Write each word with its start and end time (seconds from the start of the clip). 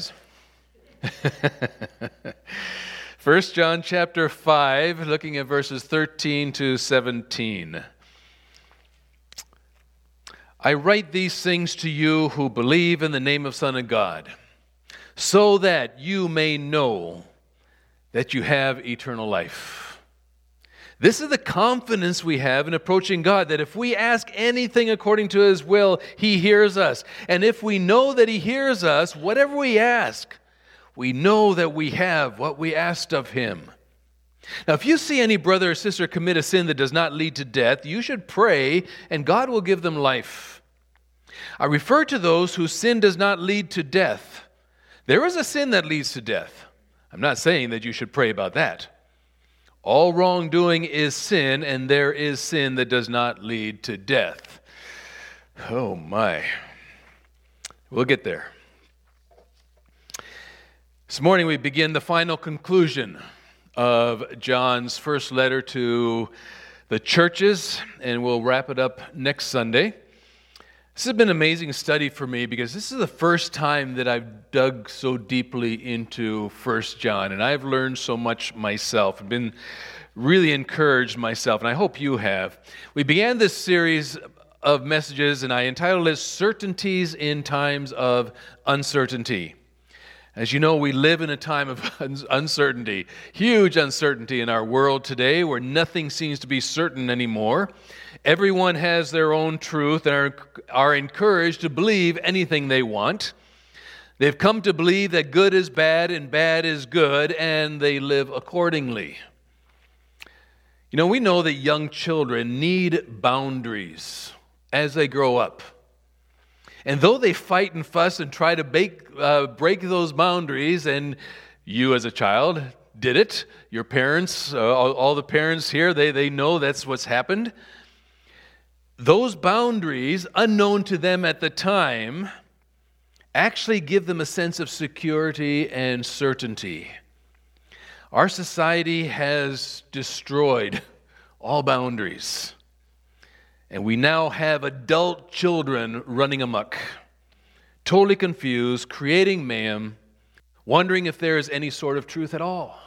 First 3.18 3.54
John 3.54 3.82
chapter 3.82 4.28
5, 4.28 5.06
looking 5.06 5.36
at 5.36 5.46
verses 5.46 5.82
13 5.82 6.52
to 6.52 6.78
17. 6.78 7.84
I 10.60 10.74
write 10.74 11.12
these 11.12 11.42
things 11.42 11.76
to 11.76 11.90
you 11.90 12.30
who 12.30 12.48
believe 12.48 13.02
in 13.02 13.12
the 13.12 13.20
name 13.20 13.44
of 13.44 13.54
Son 13.54 13.76
of 13.76 13.88
God, 13.88 14.32
so 15.14 15.58
that 15.58 15.98
you 15.98 16.28
may 16.28 16.56
know 16.56 17.24
that 18.12 18.32
you 18.32 18.42
have 18.42 18.86
eternal 18.86 19.28
life. 19.28 19.91
This 21.02 21.20
is 21.20 21.30
the 21.30 21.36
confidence 21.36 22.22
we 22.22 22.38
have 22.38 22.68
in 22.68 22.74
approaching 22.74 23.22
God 23.22 23.48
that 23.48 23.60
if 23.60 23.74
we 23.74 23.96
ask 23.96 24.28
anything 24.34 24.88
according 24.88 25.30
to 25.30 25.40
His 25.40 25.64
will, 25.64 26.00
He 26.16 26.38
hears 26.38 26.76
us. 26.76 27.02
And 27.28 27.42
if 27.42 27.60
we 27.60 27.80
know 27.80 28.12
that 28.12 28.28
He 28.28 28.38
hears 28.38 28.84
us, 28.84 29.16
whatever 29.16 29.56
we 29.56 29.80
ask, 29.80 30.38
we 30.94 31.12
know 31.12 31.54
that 31.54 31.74
we 31.74 31.90
have 31.90 32.38
what 32.38 32.56
we 32.56 32.76
asked 32.76 33.12
of 33.12 33.30
Him. 33.30 33.72
Now, 34.68 34.74
if 34.74 34.86
you 34.86 34.96
see 34.96 35.20
any 35.20 35.36
brother 35.36 35.72
or 35.72 35.74
sister 35.74 36.06
commit 36.06 36.36
a 36.36 36.42
sin 36.42 36.66
that 36.66 36.74
does 36.74 36.92
not 36.92 37.12
lead 37.12 37.34
to 37.34 37.44
death, 37.44 37.84
you 37.84 38.00
should 38.00 38.28
pray, 38.28 38.84
and 39.10 39.26
God 39.26 39.50
will 39.50 39.60
give 39.60 39.82
them 39.82 39.96
life. 39.96 40.62
I 41.58 41.64
refer 41.64 42.04
to 42.04 42.18
those 42.20 42.54
whose 42.54 42.72
sin 42.72 43.00
does 43.00 43.16
not 43.16 43.40
lead 43.40 43.72
to 43.72 43.82
death. 43.82 44.44
There 45.06 45.26
is 45.26 45.34
a 45.34 45.42
sin 45.42 45.70
that 45.70 45.84
leads 45.84 46.12
to 46.12 46.20
death. 46.20 46.66
I'm 47.12 47.20
not 47.20 47.38
saying 47.38 47.70
that 47.70 47.84
you 47.84 47.90
should 47.90 48.12
pray 48.12 48.30
about 48.30 48.54
that. 48.54 48.86
All 49.84 50.12
wrongdoing 50.12 50.84
is 50.84 51.16
sin, 51.16 51.64
and 51.64 51.90
there 51.90 52.12
is 52.12 52.38
sin 52.38 52.76
that 52.76 52.88
does 52.88 53.08
not 53.08 53.42
lead 53.42 53.82
to 53.82 53.96
death. 53.96 54.60
Oh 55.68 55.96
my. 55.96 56.44
We'll 57.90 58.04
get 58.04 58.22
there. 58.22 58.52
This 61.08 61.20
morning 61.20 61.46
we 61.46 61.56
begin 61.56 61.94
the 61.94 62.00
final 62.00 62.36
conclusion 62.36 63.20
of 63.76 64.38
John's 64.38 64.98
first 64.98 65.32
letter 65.32 65.60
to 65.60 66.28
the 66.86 67.00
churches, 67.00 67.80
and 68.00 68.22
we'll 68.22 68.40
wrap 68.40 68.70
it 68.70 68.78
up 68.78 69.00
next 69.12 69.46
Sunday. 69.46 69.94
This 70.94 71.04
has 71.04 71.14
been 71.14 71.28
an 71.28 71.36
amazing 71.36 71.72
study 71.72 72.10
for 72.10 72.26
me 72.26 72.44
because 72.44 72.74
this 72.74 72.92
is 72.92 72.98
the 72.98 73.06
first 73.06 73.54
time 73.54 73.94
that 73.94 74.06
I've 74.06 74.50
dug 74.50 74.90
so 74.90 75.16
deeply 75.16 75.72
into 75.90 76.50
First 76.50 77.00
John, 77.00 77.32
and 77.32 77.42
I've 77.42 77.64
learned 77.64 77.96
so 77.96 78.14
much 78.14 78.54
myself. 78.54 79.22
I've 79.22 79.28
been 79.28 79.54
really 80.14 80.52
encouraged 80.52 81.16
myself, 81.16 81.62
and 81.62 81.68
I 81.68 81.72
hope 81.72 81.98
you 81.98 82.18
have. 82.18 82.58
We 82.92 83.04
began 83.04 83.38
this 83.38 83.56
series 83.56 84.18
of 84.62 84.84
messages, 84.84 85.44
and 85.44 85.50
I 85.50 85.64
entitled 85.64 86.08
it 86.08 86.16
Certainties 86.16 87.14
in 87.14 87.42
Times 87.42 87.92
of 87.92 88.32
Uncertainty. 88.66 89.54
As 90.34 90.50
you 90.50 90.60
know, 90.60 90.76
we 90.76 90.92
live 90.92 91.20
in 91.20 91.28
a 91.28 91.36
time 91.36 91.68
of 91.68 91.94
uncertainty, 92.30 93.06
huge 93.34 93.76
uncertainty 93.76 94.40
in 94.40 94.48
our 94.48 94.64
world 94.64 95.04
today 95.04 95.44
where 95.44 95.60
nothing 95.60 96.08
seems 96.08 96.38
to 96.38 96.46
be 96.46 96.58
certain 96.58 97.10
anymore. 97.10 97.68
Everyone 98.24 98.74
has 98.76 99.10
their 99.10 99.34
own 99.34 99.58
truth 99.58 100.06
and 100.06 100.14
are, 100.14 100.36
are 100.70 100.94
encouraged 100.94 101.60
to 101.62 101.68
believe 101.68 102.18
anything 102.22 102.68
they 102.68 102.82
want. 102.82 103.34
They've 104.16 104.36
come 104.36 104.62
to 104.62 104.72
believe 104.72 105.10
that 105.10 105.32
good 105.32 105.52
is 105.52 105.68
bad 105.68 106.10
and 106.10 106.30
bad 106.30 106.64
is 106.64 106.86
good, 106.86 107.32
and 107.32 107.78
they 107.78 108.00
live 108.00 108.30
accordingly. 108.30 109.18
You 110.90 110.96
know, 110.96 111.06
we 111.06 111.20
know 111.20 111.42
that 111.42 111.54
young 111.54 111.90
children 111.90 112.58
need 112.58 113.20
boundaries 113.20 114.32
as 114.72 114.94
they 114.94 115.08
grow 115.08 115.36
up. 115.36 115.62
And 116.84 117.00
though 117.00 117.18
they 117.18 117.32
fight 117.32 117.74
and 117.74 117.86
fuss 117.86 118.20
and 118.20 118.32
try 118.32 118.54
to 118.54 118.90
uh, 119.18 119.46
break 119.46 119.80
those 119.80 120.12
boundaries, 120.12 120.86
and 120.86 121.16
you 121.64 121.94
as 121.94 122.04
a 122.04 122.10
child 122.10 122.62
did 122.98 123.16
it, 123.16 123.44
your 123.70 123.84
parents, 123.84 124.52
uh, 124.52 124.58
all, 124.58 124.92
all 124.92 125.14
the 125.14 125.22
parents 125.22 125.70
here, 125.70 125.94
they, 125.94 126.10
they 126.10 126.30
know 126.30 126.58
that's 126.58 126.86
what's 126.86 127.04
happened 127.04 127.52
those 129.04 129.34
boundaries, 129.34 130.26
unknown 130.34 130.84
to 130.84 130.96
them 130.96 131.24
at 131.24 131.40
the 131.40 131.50
time, 131.50 132.28
actually 133.34 133.80
give 133.80 134.06
them 134.06 134.20
a 134.20 134.26
sense 134.26 134.60
of 134.60 134.70
security 134.70 135.68
and 135.70 136.06
certainty. 136.06 136.88
Our 138.12 138.28
society 138.28 139.08
has 139.08 139.82
destroyed 139.90 140.82
all 141.40 141.62
boundaries. 141.64 142.54
And 143.72 143.84
we 143.84 143.96
now 143.96 144.28
have 144.28 144.64
adult 144.64 145.32
children 145.32 146.02
running 146.04 146.42
amok, 146.42 146.76
totally 147.86 148.16
confused, 148.16 148.90
creating 148.90 149.46
mayhem, 149.46 149.96
wondering 150.66 151.06
if 151.06 151.16
there 151.16 151.38
is 151.38 151.48
any 151.48 151.70
sort 151.70 151.96
of 151.96 152.06
truth 152.06 152.34
at 152.34 152.42
all. 152.42 152.78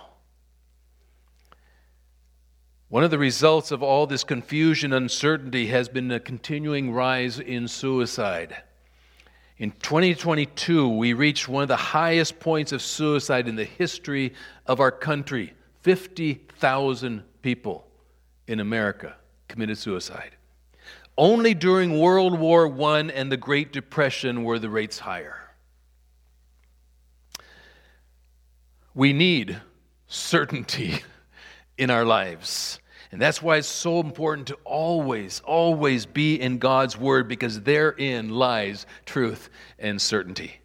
One 2.87 3.03
of 3.03 3.09
the 3.09 3.17
results 3.17 3.71
of 3.71 3.81
all 3.81 4.05
this 4.05 4.23
confusion, 4.23 4.93
and 4.93 5.05
uncertainty, 5.05 5.65
has 5.67 5.89
been 5.89 6.11
a 6.11 6.19
continuing 6.19 6.91
rise 6.91 7.39
in 7.39 7.67
suicide. 7.67 8.55
In 9.57 9.71
2022, 9.71 10.87
we 10.87 11.13
reached 11.13 11.49
one 11.49 11.63
of 11.63 11.67
the 11.67 11.75
highest 11.75 12.39
points 12.39 12.71
of 12.71 12.83
suicide 12.83 13.47
in 13.47 13.55
the 13.55 13.65
history 13.65 14.35
of 14.67 14.79
our 14.79 14.91
country 14.91 15.53
50,000 15.81 17.23
people 17.41 17.87
in 18.47 18.59
America 18.59 19.15
committed 19.47 19.79
suicide. 19.79 20.34
Only 21.17 21.53
during 21.53 21.99
World 21.99 22.37
War 22.37 22.67
I 22.67 22.99
and 23.01 23.31
the 23.31 23.37
Great 23.37 23.71
Depression 23.71 24.43
were 24.43 24.59
the 24.59 24.69
rates 24.69 24.99
higher. 24.99 25.39
We 28.93 29.13
need 29.13 29.61
certainty 30.07 31.03
in 31.77 31.89
our 31.89 32.05
lives. 32.05 32.79
And 33.11 33.21
that's 33.21 33.41
why 33.41 33.57
it's 33.57 33.67
so 33.67 34.01
important 34.01 34.47
to 34.47 34.57
always, 34.65 35.41
always 35.45 36.05
be 36.05 36.35
in 36.35 36.57
God's 36.57 36.97
Word 36.97 37.29
because 37.29 37.61
therein 37.61 38.29
lies 38.29 38.85
truth 39.05 39.49
and 39.79 40.01
certainty. 40.01 40.59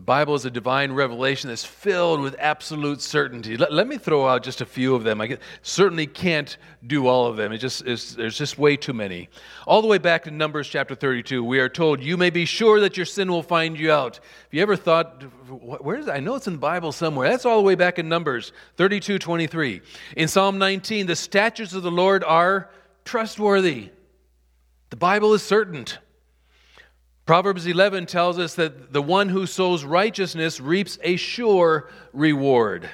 The 0.00 0.04
Bible 0.04 0.34
is 0.34 0.46
a 0.46 0.50
divine 0.50 0.92
revelation 0.92 1.48
that's 1.48 1.62
filled 1.62 2.22
with 2.22 2.34
absolute 2.38 3.02
certainty. 3.02 3.58
Let, 3.58 3.70
let 3.70 3.86
me 3.86 3.98
throw 3.98 4.26
out 4.26 4.42
just 4.42 4.62
a 4.62 4.64
few 4.64 4.94
of 4.94 5.04
them. 5.04 5.20
I 5.20 5.36
certainly 5.60 6.06
can't 6.06 6.56
do 6.86 7.06
all 7.06 7.26
of 7.26 7.36
them. 7.36 7.52
It 7.52 7.58
just, 7.58 7.84
there's 7.84 8.16
just 8.16 8.58
way 8.58 8.78
too 8.78 8.94
many. 8.94 9.28
All 9.66 9.82
the 9.82 9.88
way 9.88 9.98
back 9.98 10.24
to 10.24 10.30
Numbers 10.30 10.68
chapter 10.68 10.94
32, 10.94 11.44
we 11.44 11.60
are 11.60 11.68
told, 11.68 12.00
You 12.00 12.16
may 12.16 12.30
be 12.30 12.46
sure 12.46 12.80
that 12.80 12.96
your 12.96 13.04
sin 13.04 13.30
will 13.30 13.42
find 13.42 13.78
you 13.78 13.92
out. 13.92 14.16
Have 14.16 14.52
you 14.52 14.62
ever 14.62 14.74
thought, 14.74 15.22
where 15.50 15.98
is 15.98 16.08
it? 16.08 16.12
I 16.12 16.20
know 16.20 16.34
it's 16.34 16.46
in 16.46 16.54
the 16.54 16.58
Bible 16.58 16.92
somewhere. 16.92 17.28
That's 17.28 17.44
all 17.44 17.58
the 17.58 17.66
way 17.66 17.74
back 17.74 17.98
in 17.98 18.08
Numbers 18.08 18.54
32 18.78 19.18
23. 19.18 19.82
In 20.16 20.28
Psalm 20.28 20.56
19, 20.56 21.08
the 21.08 21.14
statutes 21.14 21.74
of 21.74 21.82
the 21.82 21.90
Lord 21.90 22.24
are 22.24 22.70
trustworthy. 23.04 23.90
The 24.88 24.96
Bible 24.96 25.34
is 25.34 25.42
certain. 25.42 25.84
Proverbs 27.30 27.64
11 27.64 28.06
tells 28.06 28.40
us 28.40 28.56
that 28.56 28.92
the 28.92 29.00
one 29.00 29.28
who 29.28 29.46
sows 29.46 29.84
righteousness 29.84 30.58
reaps 30.60 30.98
a 31.04 31.14
sure 31.14 31.88
reward. 32.12 32.90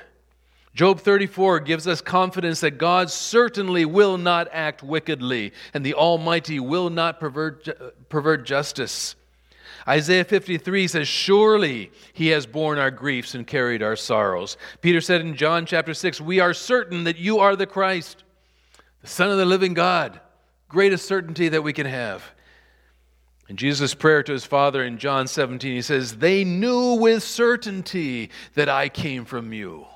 Job 0.75 1.01
34 1.01 1.61
gives 1.61 1.87
us 1.87 2.03
confidence 2.03 2.61
that 2.61 2.73
God 2.73 3.11
certainly 3.11 3.87
will 3.87 4.19
not 4.19 4.47
act 4.53 4.83
wickedly 4.83 5.55
and 5.73 5.87
the 5.87 5.95
Almighty 5.95 6.61
will 6.61 6.91
not 6.91 7.19
pervert, 7.19 8.11
pervert 8.11 8.45
justice. 8.45 9.15
Isaiah 9.89 10.23
53 10.23 10.87
says, 10.87 11.09
Surely 11.09 11.91
he 12.13 12.27
has 12.27 12.45
borne 12.45 12.79
our 12.79 12.91
griefs 12.91 13.35
and 13.35 13.47
carried 13.47 13.83
our 13.83 13.97
sorrows. 13.97 14.59
Peter 14.83 15.01
said 15.01 15.23
in 15.23 15.35
John 15.35 15.65
chapter 15.65 15.95
6, 15.95 16.21
We 16.21 16.41
are 16.41 16.53
certain 16.53 17.05
that 17.05 17.17
you 17.17 17.39
are 17.39 17.57
the 17.57 17.65
Christ, 17.65 18.23
the 19.01 19.09
Son 19.09 19.31
of 19.31 19.39
the 19.39 19.47
living 19.47 19.73
God. 19.73 20.21
Greatest 20.69 21.09
certainty 21.09 21.49
that 21.49 21.63
we 21.63 21.73
can 21.73 21.87
have. 21.87 22.36
In 23.49 23.57
Jesus' 23.57 23.95
prayer 23.95 24.23
to 24.25 24.33
his 24.33 24.45
Father 24.45 24.84
in 24.84 24.99
John 24.99 25.29
17, 25.29 25.73
he 25.73 25.83
says, 25.83 26.17
They 26.17 26.43
knew 26.43 26.95
with 26.95 27.23
certainty 27.23 28.31
that 28.54 28.69
I 28.69 28.89
came 28.89 29.25
from 29.25 29.53
you. 29.53 29.87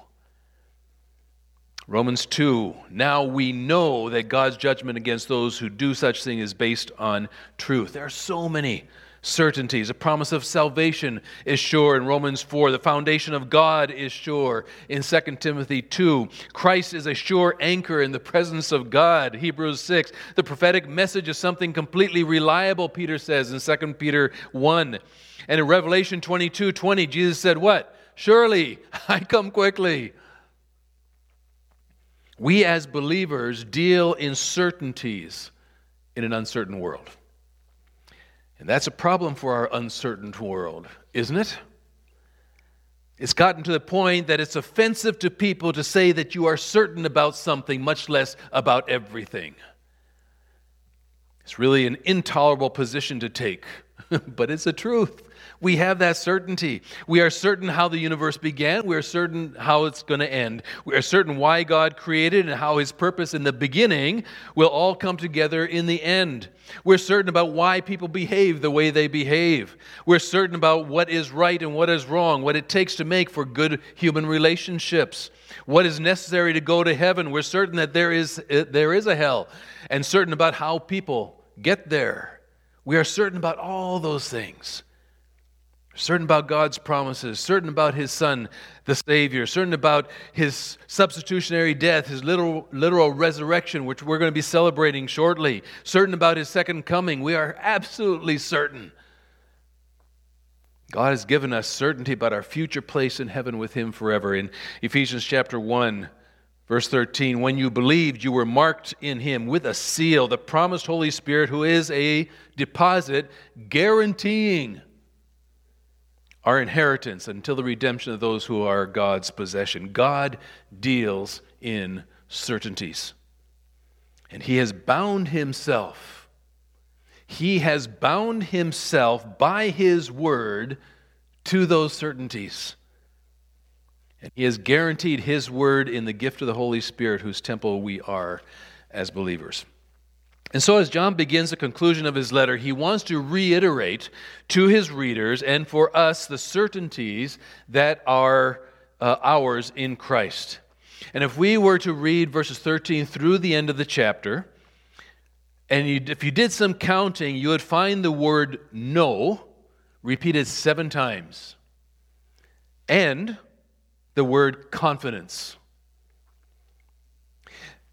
Romans 1.89 2.25
2, 2.27 2.73
now 2.91 3.25
we 3.25 3.51
know 3.51 4.11
that 4.11 4.29
God's 4.29 4.57
judgment 4.57 4.97
against 4.97 5.27
those 5.27 5.59
who 5.59 5.69
do 5.69 5.93
such 5.93 6.23
things 6.23 6.43
is 6.43 6.55
based 6.55 6.93
on 6.97 7.29
truth. 7.59 7.93
There 7.93 8.05
are 8.05 8.09
so 8.09 8.49
many 8.49 8.85
certainties. 9.23 9.91
A 9.91 9.95
promise 9.95 10.33
of 10.33 10.45
salvation 10.45 11.21
is 11.45 11.61
sure 11.61 11.97
in 11.97 12.07
Romans 12.07 12.41
4. 12.43 12.71
The 12.71 12.79
foundation 12.79 13.35
of 13.35 13.51
God 13.51 13.91
is 13.91 14.13
sure 14.13 14.65
in 14.89 15.03
2 15.03 15.21
Timothy 15.39 15.83
2. 15.83 16.29
Christ 16.53 16.95
is 16.95 17.07
a 17.07 17.15
sure 17.15 17.57
anchor 17.61 18.03
in 18.03 18.13
the 18.13 18.21
presence 18.21 18.73
of 18.73 18.91
God. 18.91 19.35
Hebrews 19.35 19.81
6. 19.81 20.13
The 20.37 20.43
prophetic 20.43 20.89
message 20.89 21.29
is 21.29 21.39
something 21.39 21.73
completely 21.73 22.23
reliable, 22.23 22.89
Peter 22.89 23.19
says 23.19 23.53
in 23.53 23.79
2 23.79 23.95
Peter 23.95 24.33
1. 24.53 24.99
And 25.49 25.61
in 25.61 25.67
Revelation 25.67 26.21
22 26.21 26.73
20, 26.73 27.07
Jesus 27.07 27.39
said, 27.39 27.59
What? 27.59 27.97
Surely 28.15 28.79
I 29.09 29.21
come 29.21 29.51
quickly. 29.51 30.13
We 32.39 32.65
as 32.65 32.87
believers 32.87 33.65
deal 33.65 34.15
in 34.15 34.35
certainties 34.35 35.51
in 36.17 36.25
an 36.25 36.33
uncertain 36.33 36.81
world. 36.81 37.11
And 38.61 38.69
that's 38.69 38.87
a 38.87 38.91
problem 38.91 39.35
for 39.35 39.55
our 39.55 39.71
uncertain 39.73 40.35
world, 40.39 40.87
isn't 41.15 41.37
it? 41.37 41.59
It's 43.17 43.33
gotten 43.33 43.63
to 43.65 43.73
the 43.73 43.81
point 43.81 44.27
that 44.27 44.39
it's 44.39 44.55
offensive 44.55 45.19
to 45.21 45.31
people 45.31 45.73
to 45.73 45.83
say 45.83 46.13
that 46.13 46.35
you 46.35 46.45
are 46.45 46.59
certain 46.59 47.07
about 47.07 47.37
something, 47.37 47.83
much 47.83 48.11
less 48.11 48.37
about 48.53 48.89
everything. 48.91 49.55
It's 51.43 51.59
really 51.59 51.87
an 51.87 51.97
intolerable 52.05 52.69
position 52.71 53.21
to 53.21 53.31
take, 53.31 53.65
but 54.27 54.51
it's 54.51 54.65
the 54.65 54.75
truth. 54.75 55.23
We 55.63 55.77
have 55.77 55.99
that 55.99 56.17
certainty. 56.17 56.81
We 57.07 57.21
are 57.21 57.29
certain 57.29 57.69
how 57.69 57.89
the 57.89 57.99
universe 57.99 58.39
began. 58.39 58.87
We 58.87 58.97
are 58.97 59.03
certain 59.03 59.55
how 59.59 59.85
it's 59.85 60.03
going 60.03 60.21
to 60.21 60.33
end. 60.33 60.63
We 60.87 60.95
are 60.95 61.03
certain 61.03 61.37
why 61.37 61.65
God 61.65 61.99
created 61.99 62.49
and 62.49 62.59
how 62.59 62.79
his 62.79 62.93
purpose 62.93 63.35
in 63.35 63.45
the 63.45 63.53
beginning 63.53 64.25
will 64.55 64.69
all 64.69 64.95
come 64.95 65.19
together 65.19 65.67
in 65.67 65.85
the 65.85 66.03
end. 66.03 66.49
We're 66.83 66.97
certain 66.97 67.29
about 67.29 67.53
why 67.53 67.83
people 67.83 68.09
behave 68.09 68.63
the 68.63 68.71
way 68.71 68.89
they 68.89 69.07
behave. 69.07 69.77
We're 70.07 70.19
certain 70.19 70.57
about 70.57 70.87
what 70.87 71.11
is 71.11 71.31
right 71.31 71.61
and 71.61 71.75
what 71.75 71.91
is 71.91 72.07
wrong, 72.07 72.41
what 72.41 72.57
it 72.57 72.71
takes 72.71 72.95
to 72.97 73.05
make 73.05 73.29
for 73.29 73.45
good 73.45 73.83
human 73.95 74.25
relationships, 74.25 75.31
what 75.67 75.85
is 75.85 76.01
necessary 76.01 76.55
to 76.55 76.61
go 76.63 76.83
to 76.83 76.95
heaven. 76.95 77.33
We're 77.33 77.43
certain 77.43 77.77
that 77.77 77.93
there 77.93 78.13
is, 78.13 78.43
eh, 78.49 78.65
there 78.67 78.95
is 78.95 79.07
a 79.07 79.15
hell, 79.15 79.49
and 79.91 80.07
certain 80.07 80.33
about 80.33 80.55
how 80.55 80.79
people 80.79 81.45
get 81.61 81.91
there. 81.91 82.41
We 82.87 82.97
are 82.97 83.05
certain 83.05 83.37
about 83.37 83.59
all 83.59 83.99
those 83.99 84.27
things 84.27 84.85
certain 86.01 86.25
about 86.25 86.49
God's 86.49 86.79
promises, 86.79 87.39
certain 87.39 87.69
about 87.69 87.95
His 87.95 88.11
Son, 88.11 88.49
the 88.87 88.95
Savior, 88.95 89.47
certain 89.47 89.75
about 89.75 90.11
His 90.33 90.79
substitutionary 90.87 91.75
death, 91.75 92.07
His 92.07 92.25
literal, 92.25 92.67
literal 92.73 93.13
resurrection, 93.13 93.85
which 93.85 94.03
we're 94.03 94.19
going 94.19 94.31
to 94.31 94.35
be 94.35 94.43
celebrating 94.43 95.07
shortly, 95.07 95.63
certain 95.85 96.15
about 96.15 96.37
His 96.37 96.49
second 96.49 96.87
coming. 96.87 97.21
We 97.21 97.35
are 97.35 97.57
absolutely 97.61 98.39
certain. 98.39 98.93
God 100.91 101.11
has 101.11 101.25
given 101.25 101.53
us 101.53 101.69
certainty 101.69 102.13
about 102.13 102.33
our 102.33 102.43
future 102.43 102.83
place 102.83 103.21
in 103.21 103.29
heaven 103.29 103.59
with 103.59 103.75
Him 103.75 103.93
forever. 103.93 104.35
In 104.35 104.51
Ephesians 104.83 105.25
chapter 105.25 105.61
1, 105.61 106.09
verse 106.67 106.89
13, 106.89 107.41
when 107.41 107.59
you 107.59 107.71
believed, 107.71 108.25
you 108.25 108.33
were 108.33 108.47
marked 108.47 108.95
in 109.01 109.21
Him 109.21 109.47
with 109.47 109.67
a 109.67 109.75
seal, 109.75 110.27
the 110.27 110.39
promised 110.39 110.87
Holy 110.87 111.11
Spirit, 111.11 111.49
who 111.49 111.63
is 111.63 111.91
a 111.91 112.29
deposit 112.57 113.31
guaranteeing 113.69 114.81
our 116.45 116.61
inheritance 116.61 117.29
until 117.29 117.55
the 117.55 117.65
redemption 117.65 118.13
of 118.13 118.21
those 118.21 118.47
who 118.47 118.63
are 118.63 118.87
God's 118.87 119.31
possession. 119.31 119.93
God 119.93 120.39
deals 120.79 121.43
in 121.61 122.05
certainties. 122.29 123.13
And 124.31 124.43
He 124.43 124.57
has 124.57 124.73
bound 124.73 125.29
Himself. 125.29 126.29
He 127.27 127.59
has 127.61 127.87
bound 127.87 128.45
Himself 128.45 129.39
by 129.39 129.69
His 129.69 130.11
word 130.11 130.79
to 131.45 131.67
those 131.67 131.93
certainties. 131.93 132.77
And 134.23 134.31
He 134.35 134.45
has 134.45 134.59
guaranteed 134.59 135.21
His 135.21 135.51
word 135.51 135.89
in 135.89 136.05
the 136.05 136.13
gift 136.13 136.41
of 136.41 136.47
the 136.47 136.55
Holy 136.55 136.81
Spirit, 136.81 137.21
whose 137.21 137.41
temple 137.41 137.83
we 137.83 138.01
are 138.03 138.41
as 138.91 139.11
believers. 139.11 139.65
And 140.53 140.63
so, 140.63 140.79
as 140.79 140.91
John 140.91 141.15
begins 141.15 141.51
the 141.51 141.57
conclusion 141.57 142.07
of 142.07 142.17
his 142.17 142.33
letter, 142.33 142.57
he 142.57 142.73
wants 142.73 143.05
to 143.05 143.21
reiterate 143.21 144.11
to 144.49 144.67
his 144.67 144.91
readers 144.91 145.43
and 145.43 145.67
for 145.67 145.97
us 145.97 146.27
the 146.27 146.39
certainties 146.39 147.39
that 147.69 148.03
are 148.07 148.63
uh, 149.01 149.17
ours 149.23 149.73
in 149.77 149.95
Christ. 149.95 150.59
And 151.15 151.23
if 151.23 151.39
we 151.39 151.57
were 151.57 151.79
to 151.79 151.93
read 151.93 152.31
verses 152.31 152.59
13 152.59 153.07
through 153.07 153.39
the 153.39 153.55
end 153.55 153.71
of 153.71 153.77
the 153.77 153.85
chapter, 153.85 154.49
and 155.69 155.89
you, 155.89 156.01
if 156.07 156.25
you 156.25 156.33
did 156.33 156.51
some 156.51 156.75
counting, 156.75 157.37
you 157.37 157.49
would 157.51 157.63
find 157.63 158.05
the 158.05 158.11
word 158.11 158.59
know 158.73 159.45
repeated 160.03 160.47
seven 160.47 160.91
times, 160.91 161.57
and 162.89 163.37
the 164.15 164.25
word 164.25 164.71
confidence. 164.71 165.57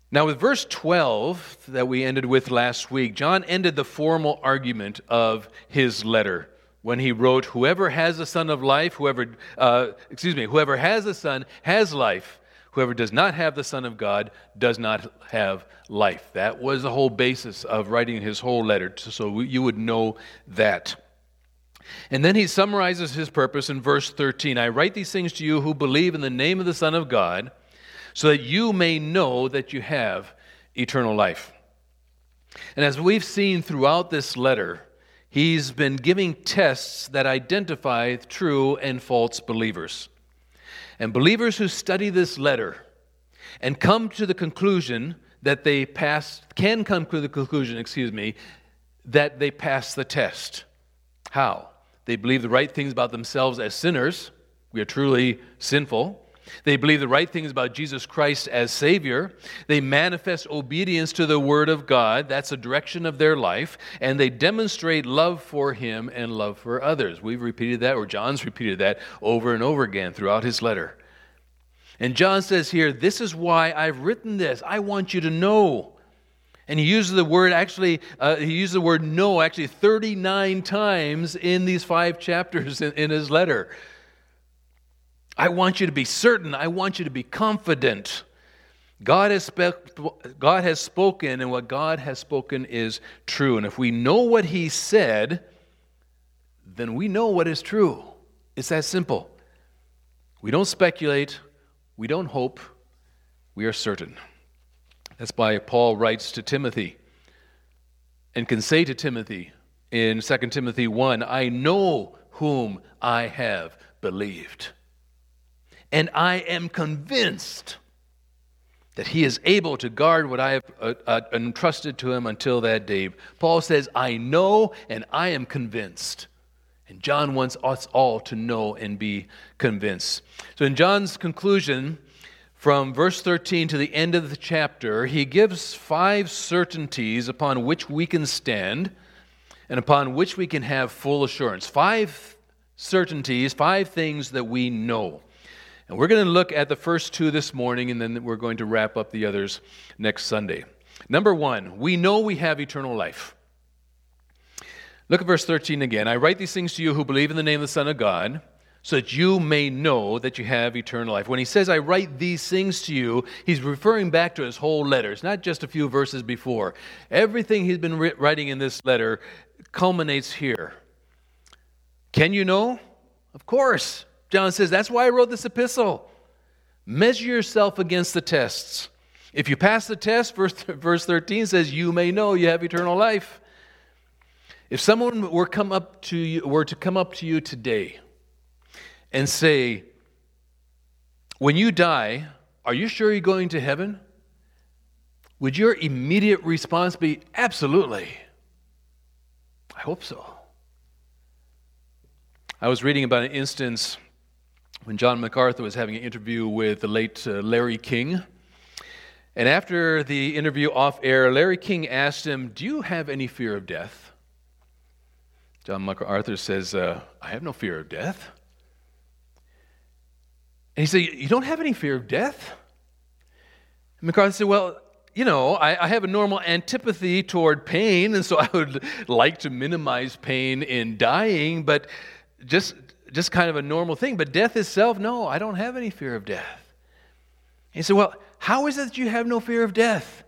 Now, 0.09 0.25
with 0.25 0.39
verse 0.39 0.65
12 0.65 1.57
that 1.69 1.87
we 1.87 2.03
ended 2.03 2.25
with 2.25 2.49
last 2.49 2.89
week, 2.89 3.13
John 3.13 3.43
ended 3.43 3.75
the 3.75 3.83
formal 3.83 4.39
argument 4.41 5.01
of 5.09 5.49
his 5.67 6.05
letter 6.05 6.49
when 6.81 6.99
he 6.99 7.11
wrote, 7.11 7.45
Whoever 7.45 7.89
has 7.89 8.17
a 8.19 8.25
son 8.25 8.49
of 8.49 8.63
life, 8.63 8.93
whoever, 8.93 9.35
uh, 9.57 9.89
excuse 10.09 10.35
me, 10.35 10.45
whoever 10.45 10.77
has 10.77 11.05
a 11.05 11.13
son 11.13 11.45
has 11.63 11.93
life. 11.93 12.39
Whoever 12.71 12.93
does 12.93 13.11
not 13.11 13.33
have 13.33 13.55
the 13.55 13.63
Son 13.63 13.85
of 13.85 13.97
God 13.97 14.29
does 14.55 14.77
not 14.77 15.11
have 15.31 15.65
life. 15.89 16.29
That 16.33 16.61
was 16.61 16.83
the 16.83 16.91
whole 16.91 17.09
basis 17.09 17.63
of 17.63 17.89
writing 17.89 18.21
his 18.21 18.39
whole 18.39 18.63
letter, 18.63 18.93
so 18.97 19.39
you 19.39 19.63
would 19.63 19.79
know 19.79 20.17
that. 20.49 20.95
And 22.11 22.23
then 22.23 22.35
he 22.35 22.45
summarizes 22.45 23.15
his 23.15 23.31
purpose 23.31 23.71
in 23.71 23.81
verse 23.81 24.11
13 24.11 24.59
I 24.59 24.67
write 24.67 24.93
these 24.93 25.11
things 25.11 25.33
to 25.33 25.43
you 25.43 25.61
who 25.61 25.73
believe 25.73 26.13
in 26.13 26.21
the 26.21 26.29
name 26.29 26.59
of 26.59 26.67
the 26.67 26.73
Son 26.75 26.93
of 26.93 27.09
God 27.09 27.51
so 28.17 28.29
that 28.29 28.41
you 28.41 28.73
may 28.73 28.97
know 28.97 29.47
that 29.47 29.73
you 29.73 29.79
have 29.79 30.33
eternal 30.73 31.15
life. 31.15 31.53
And 32.75 32.83
as 32.83 32.99
we've 32.99 33.23
seen 33.23 33.61
throughout 33.61 34.09
this 34.09 34.35
letter, 34.35 34.81
he's 35.29 35.69
been 35.69 35.97
giving 35.97 36.33
tests 36.33 37.09
that 37.09 37.27
identify 37.27 38.15
true 38.15 38.75
and 38.77 39.03
false 39.03 39.39
believers. 39.39 40.09
And 40.97 41.13
believers 41.13 41.57
who 41.57 41.67
study 41.67 42.09
this 42.09 42.39
letter 42.39 42.77
and 43.61 43.79
come 43.79 44.09
to 44.09 44.25
the 44.25 44.33
conclusion 44.33 45.13
that 45.43 45.63
they 45.63 45.85
pass, 45.85 46.41
can 46.55 46.83
come 46.83 47.05
to 47.05 47.21
the 47.21 47.29
conclusion, 47.29 47.77
excuse 47.77 48.11
me, 48.11 48.33
that 49.05 49.37
they 49.37 49.51
pass 49.51 49.93
the 49.93 50.03
test. 50.03 50.63
How? 51.29 51.69
They 52.05 52.15
believe 52.15 52.41
the 52.41 52.49
right 52.49 52.73
things 52.73 52.91
about 52.91 53.11
themselves 53.11 53.59
as 53.59 53.75
sinners. 53.75 54.31
We 54.71 54.81
are 54.81 54.85
truly 54.85 55.39
sinful. 55.59 56.26
They 56.63 56.77
believe 56.77 56.99
the 56.99 57.07
right 57.07 57.29
things 57.29 57.51
about 57.51 57.73
Jesus 57.73 58.05
Christ 58.05 58.47
as 58.47 58.71
Savior. 58.71 59.33
They 59.67 59.81
manifest 59.81 60.47
obedience 60.47 61.13
to 61.13 61.25
the 61.25 61.39
Word 61.39 61.69
of 61.69 61.85
God. 61.85 62.29
That's 62.29 62.49
the 62.49 62.57
direction 62.57 63.05
of 63.05 63.17
their 63.17 63.35
life. 63.35 63.77
And 64.01 64.19
they 64.19 64.29
demonstrate 64.29 65.05
love 65.05 65.41
for 65.41 65.73
Him 65.73 66.09
and 66.13 66.31
love 66.31 66.57
for 66.57 66.83
others. 66.83 67.21
We've 67.21 67.41
repeated 67.41 67.81
that, 67.81 67.95
or 67.95 68.05
John's 68.05 68.45
repeated 68.45 68.79
that 68.79 68.99
over 69.21 69.53
and 69.53 69.63
over 69.63 69.83
again 69.83 70.13
throughout 70.13 70.43
his 70.43 70.61
letter. 70.61 70.97
And 71.99 72.15
John 72.15 72.41
says 72.41 72.69
here, 72.69 72.93
This 72.93 73.21
is 73.21 73.33
why 73.33 73.73
I've 73.73 73.99
written 73.99 74.37
this. 74.37 74.61
I 74.65 74.79
want 74.79 75.13
you 75.13 75.21
to 75.21 75.29
know. 75.29 75.93
And 76.67 76.79
he 76.79 76.85
uses 76.85 77.13
the 77.13 77.23
word 77.23 77.53
actually, 77.53 78.01
uh, 78.19 78.35
he 78.35 78.53
uses 78.53 78.73
the 78.73 78.81
word 78.81 79.01
know 79.01 79.41
actually 79.41 79.67
39 79.67 80.61
times 80.63 81.35
in 81.35 81.65
these 81.65 81.83
five 81.83 82.19
chapters 82.19 82.81
in, 82.81 82.91
in 82.93 83.09
his 83.09 83.31
letter. 83.31 83.69
I 85.37 85.49
want 85.49 85.79
you 85.79 85.85
to 85.85 85.91
be 85.91 86.05
certain. 86.05 86.55
I 86.55 86.67
want 86.67 86.97
you 86.97 87.05
to 87.05 87.11
be 87.11 87.23
confident. 87.23 88.23
God 89.03 89.29
has, 89.29 89.43
spe- 89.43 90.39
God 90.39 90.63
has 90.63 90.79
spoken, 90.79 91.41
and 91.41 91.51
what 91.51 91.67
God 91.67 91.99
has 91.99 92.17
spoken 92.17 92.65
is 92.65 92.99
true. 93.27 93.57
And 93.57 93.65
if 93.65 93.77
we 93.77 93.91
know 93.91 94.21
what 94.21 94.45
He 94.45 94.69
said, 94.69 95.43
then 96.65 96.95
we 96.95 97.07
know 97.07 97.27
what 97.27 97.47
is 97.47 97.61
true. 97.61 98.03
It's 98.55 98.69
that 98.69 98.85
simple. 98.85 99.29
We 100.41 100.49
don't 100.49 100.65
speculate, 100.65 101.39
we 101.95 102.07
don't 102.07 102.25
hope, 102.25 102.59
we 103.53 103.65
are 103.65 103.73
certain. 103.73 104.17
That's 105.17 105.31
why 105.35 105.57
Paul 105.59 105.97
writes 105.97 106.31
to 106.33 106.41
Timothy 106.41 106.97
and 108.35 108.47
can 108.47 108.61
say 108.61 108.83
to 108.85 108.93
Timothy 108.93 109.51
in 109.91 110.21
2 110.21 110.37
Timothy 110.49 110.87
1 110.87 111.23
I 111.23 111.49
know 111.49 112.17
whom 112.31 112.81
I 113.01 113.23
have 113.23 113.77
believed 114.01 114.69
and 115.91 116.09
I 116.13 116.37
am 116.37 116.69
convinced 116.69 117.77
that 118.95 119.07
he 119.07 119.23
is 119.23 119.39
able 119.43 119.77
to 119.77 119.89
guard 119.89 120.29
what 120.29 120.39
I 120.39 120.53
have 120.53 120.63
uh, 120.81 120.93
uh, 121.05 121.21
entrusted 121.31 121.99
to 121.99 122.11
him 122.11 122.25
until 122.25 122.61
that 122.61 122.87
day. 122.87 123.09
Paul 123.39 123.61
says, 123.61 123.87
I 123.93 124.17
know 124.17 124.73
and 124.89 125.05
I 125.11 125.29
am 125.29 125.45
convinced. 125.45 126.27
And 126.89 127.01
John 127.01 127.35
wants 127.35 127.57
us 127.63 127.85
all 127.87 128.19
to 128.21 128.35
know 128.35 128.75
and 128.75 128.97
be 128.97 129.27
convinced. 129.57 130.23
So, 130.55 130.65
in 130.65 130.75
John's 130.75 131.17
conclusion, 131.17 131.99
from 132.55 132.93
verse 132.93 133.21
13 133.21 133.67
to 133.67 133.77
the 133.77 133.93
end 133.93 134.15
of 134.15 134.29
the 134.31 134.37
chapter, 134.37 135.05
he 135.05 135.25
gives 135.25 135.75
five 135.75 136.31
certainties 136.31 137.27
upon 137.27 137.65
which 137.65 137.89
we 137.89 138.07
can 138.07 138.25
stand 138.25 138.91
and 139.69 139.77
upon 139.77 140.15
which 140.15 140.37
we 140.37 140.47
can 140.47 140.63
have 140.63 140.91
full 140.91 141.23
assurance. 141.23 141.67
Five 141.67 142.35
certainties, 142.77 143.53
five 143.53 143.89
things 143.89 144.31
that 144.31 144.45
we 144.45 144.69
know. 144.69 145.21
And 145.89 145.97
we're 145.97 146.07
going 146.07 146.25
to 146.25 146.29
look 146.29 146.51
at 146.51 146.67
the 146.67 146.75
first 146.75 147.13
two 147.13 147.31
this 147.31 147.53
morning, 147.53 147.91
and 147.91 148.01
then 148.01 148.23
we're 148.23 148.35
going 148.35 148.57
to 148.57 148.65
wrap 148.65 148.97
up 148.97 149.11
the 149.11 149.25
others 149.25 149.61
next 149.97 150.25
Sunday. 150.25 150.65
Number 151.07 151.33
one, 151.33 151.77
we 151.77 151.95
know 151.95 152.19
we 152.19 152.35
have 152.37 152.59
eternal 152.59 152.95
life. 152.95 153.35
Look 155.07 155.21
at 155.21 155.27
verse 155.27 155.45
13 155.45 155.81
again. 155.81 156.07
I 156.07 156.17
write 156.17 156.37
these 156.37 156.51
things 156.51 156.73
to 156.73 156.83
you 156.83 156.93
who 156.93 157.05
believe 157.05 157.31
in 157.31 157.37
the 157.37 157.43
name 157.43 157.61
of 157.61 157.61
the 157.61 157.67
Son 157.69 157.87
of 157.87 157.97
God, 157.97 158.41
so 158.81 158.97
that 158.97 159.13
you 159.13 159.39
may 159.39 159.69
know 159.69 160.19
that 160.19 160.37
you 160.37 160.43
have 160.43 160.75
eternal 160.75 161.13
life. 161.13 161.29
When 161.29 161.39
he 161.39 161.45
says, 161.45 161.69
I 161.69 161.77
write 161.77 162.19
these 162.19 162.47
things 162.47 162.81
to 162.83 162.93
you, 162.93 163.23
he's 163.45 163.61
referring 163.61 164.11
back 164.11 164.35
to 164.35 164.43
his 164.43 164.57
whole 164.57 164.85
letter. 164.85 165.11
It's 165.11 165.23
not 165.23 165.41
just 165.41 165.63
a 165.63 165.67
few 165.67 165.87
verses 165.87 166.23
before. 166.23 166.73
Everything 167.11 167.63
he's 167.63 167.77
been 167.77 167.97
writing 167.97 168.49
in 168.49 168.59
this 168.59 168.83
letter 168.83 169.21
culminates 169.71 170.33
here. 170.33 170.73
Can 172.11 172.33
you 172.33 172.43
know? 172.43 172.79
Of 173.33 173.45
course. 173.45 174.05
John 174.29 174.51
says, 174.51 174.69
That's 174.69 174.89
why 174.89 175.05
I 175.05 175.09
wrote 175.09 175.29
this 175.29 175.45
epistle. 175.45 176.09
Measure 176.85 177.25
yourself 177.25 177.79
against 177.79 178.13
the 178.13 178.21
tests. 178.21 178.89
If 179.33 179.49
you 179.49 179.57
pass 179.57 179.87
the 179.87 179.95
test, 179.95 180.35
verse, 180.35 180.53
verse 180.67 181.05
13 181.05 181.45
says, 181.45 181.73
You 181.73 181.91
may 181.91 182.11
know 182.11 182.33
you 182.33 182.47
have 182.47 182.63
eternal 182.63 182.95
life. 182.95 183.41
If 184.69 184.81
someone 184.81 185.31
were, 185.31 185.45
come 185.45 185.71
up 185.71 186.01
to 186.03 186.17
you, 186.17 186.47
were 186.47 186.65
to 186.65 186.75
come 186.75 186.97
up 186.97 187.13
to 187.15 187.25
you 187.25 187.39
today 187.39 187.99
and 189.11 189.27
say, 189.29 189.83
When 191.39 191.55
you 191.55 191.71
die, 191.71 192.27
are 192.65 192.73
you 192.73 192.87
sure 192.87 193.11
you're 193.11 193.21
going 193.21 193.49
to 193.49 193.59
heaven? 193.59 193.99
Would 195.39 195.57
your 195.57 195.75
immediate 195.75 196.43
response 196.43 196.95
be, 196.95 197.21
Absolutely? 197.35 198.09
I 199.75 199.81
hope 199.81 200.03
so. 200.03 200.25
I 202.59 202.67
was 202.67 202.83
reading 202.83 203.03
about 203.03 203.23
an 203.23 203.31
instance 203.31 203.97
when 204.87 204.95
John 204.95 205.19
MacArthur 205.19 205.63
was 205.63 205.75
having 205.75 205.97
an 205.97 206.01
interview 206.01 206.47
with 206.47 206.79
the 206.79 206.87
late 206.87 207.27
uh, 207.27 207.41
Larry 207.41 207.77
King. 207.77 208.23
And 209.35 209.49
after 209.49 210.01
the 210.01 210.37
interview 210.37 210.71
off 210.71 211.01
air, 211.03 211.29
Larry 211.29 211.57
King 211.57 211.89
asked 211.89 212.25
him, 212.25 212.53
Do 212.55 212.63
you 212.63 212.83
have 212.83 213.09
any 213.09 213.27
fear 213.27 213.57
of 213.57 213.65
death? 213.65 214.13
John 215.65 215.83
MacArthur 215.83 216.37
says, 216.37 216.73
uh, 216.73 217.01
I 217.21 217.31
have 217.31 217.43
no 217.43 217.51
fear 217.51 217.77
of 217.79 217.89
death. 217.89 218.29
And 220.77 220.83
he 220.83 220.85
said, 220.85 220.99
You 220.99 221.27
don't 221.27 221.43
have 221.43 221.59
any 221.59 221.73
fear 221.73 221.97
of 221.97 222.07
death? 222.07 222.53
And 223.99 224.07
MacArthur 224.07 224.31
said, 224.31 224.47
Well, 224.47 224.79
you 225.13 225.25
know, 225.25 225.55
I, 225.55 225.83
I, 225.83 225.87
have 225.89 226.05
a 226.05 226.07
normal 226.07 226.39
antipathy 226.39 227.23
toward 227.23 227.65
pain, 227.65 228.15
and 228.15 228.23
so 228.23 228.39
I 228.39 228.47
would 228.53 228.81
like 229.09 229.39
to 229.39 229.49
minimize 229.49 230.15
pain 230.15 230.63
in 230.63 230.97
dying, 230.97 231.63
but 231.63 231.87
just, 232.45 232.73
just 233.11 233.31
kind 233.31 233.49
of 233.49 233.55
a 233.55 233.61
normal 233.61 233.95
thing. 233.95 234.17
But 234.17 234.31
death 234.31 234.55
itself, 234.55 234.99
no, 234.99 235.27
I 235.27 235.39
don't 235.39 235.55
have 235.55 235.77
any 235.77 235.89
fear 235.89 236.15
of 236.15 236.25
death. 236.25 236.73
He 237.71 237.81
said, 237.81 237.95
Well, 237.95 238.13
how 238.39 238.67
is 238.67 238.77
it 238.77 238.85
that 238.85 238.97
you 238.97 239.09
have 239.09 239.27
no 239.27 239.39
fear 239.39 239.63
of 239.63 239.73
death? 239.73 240.23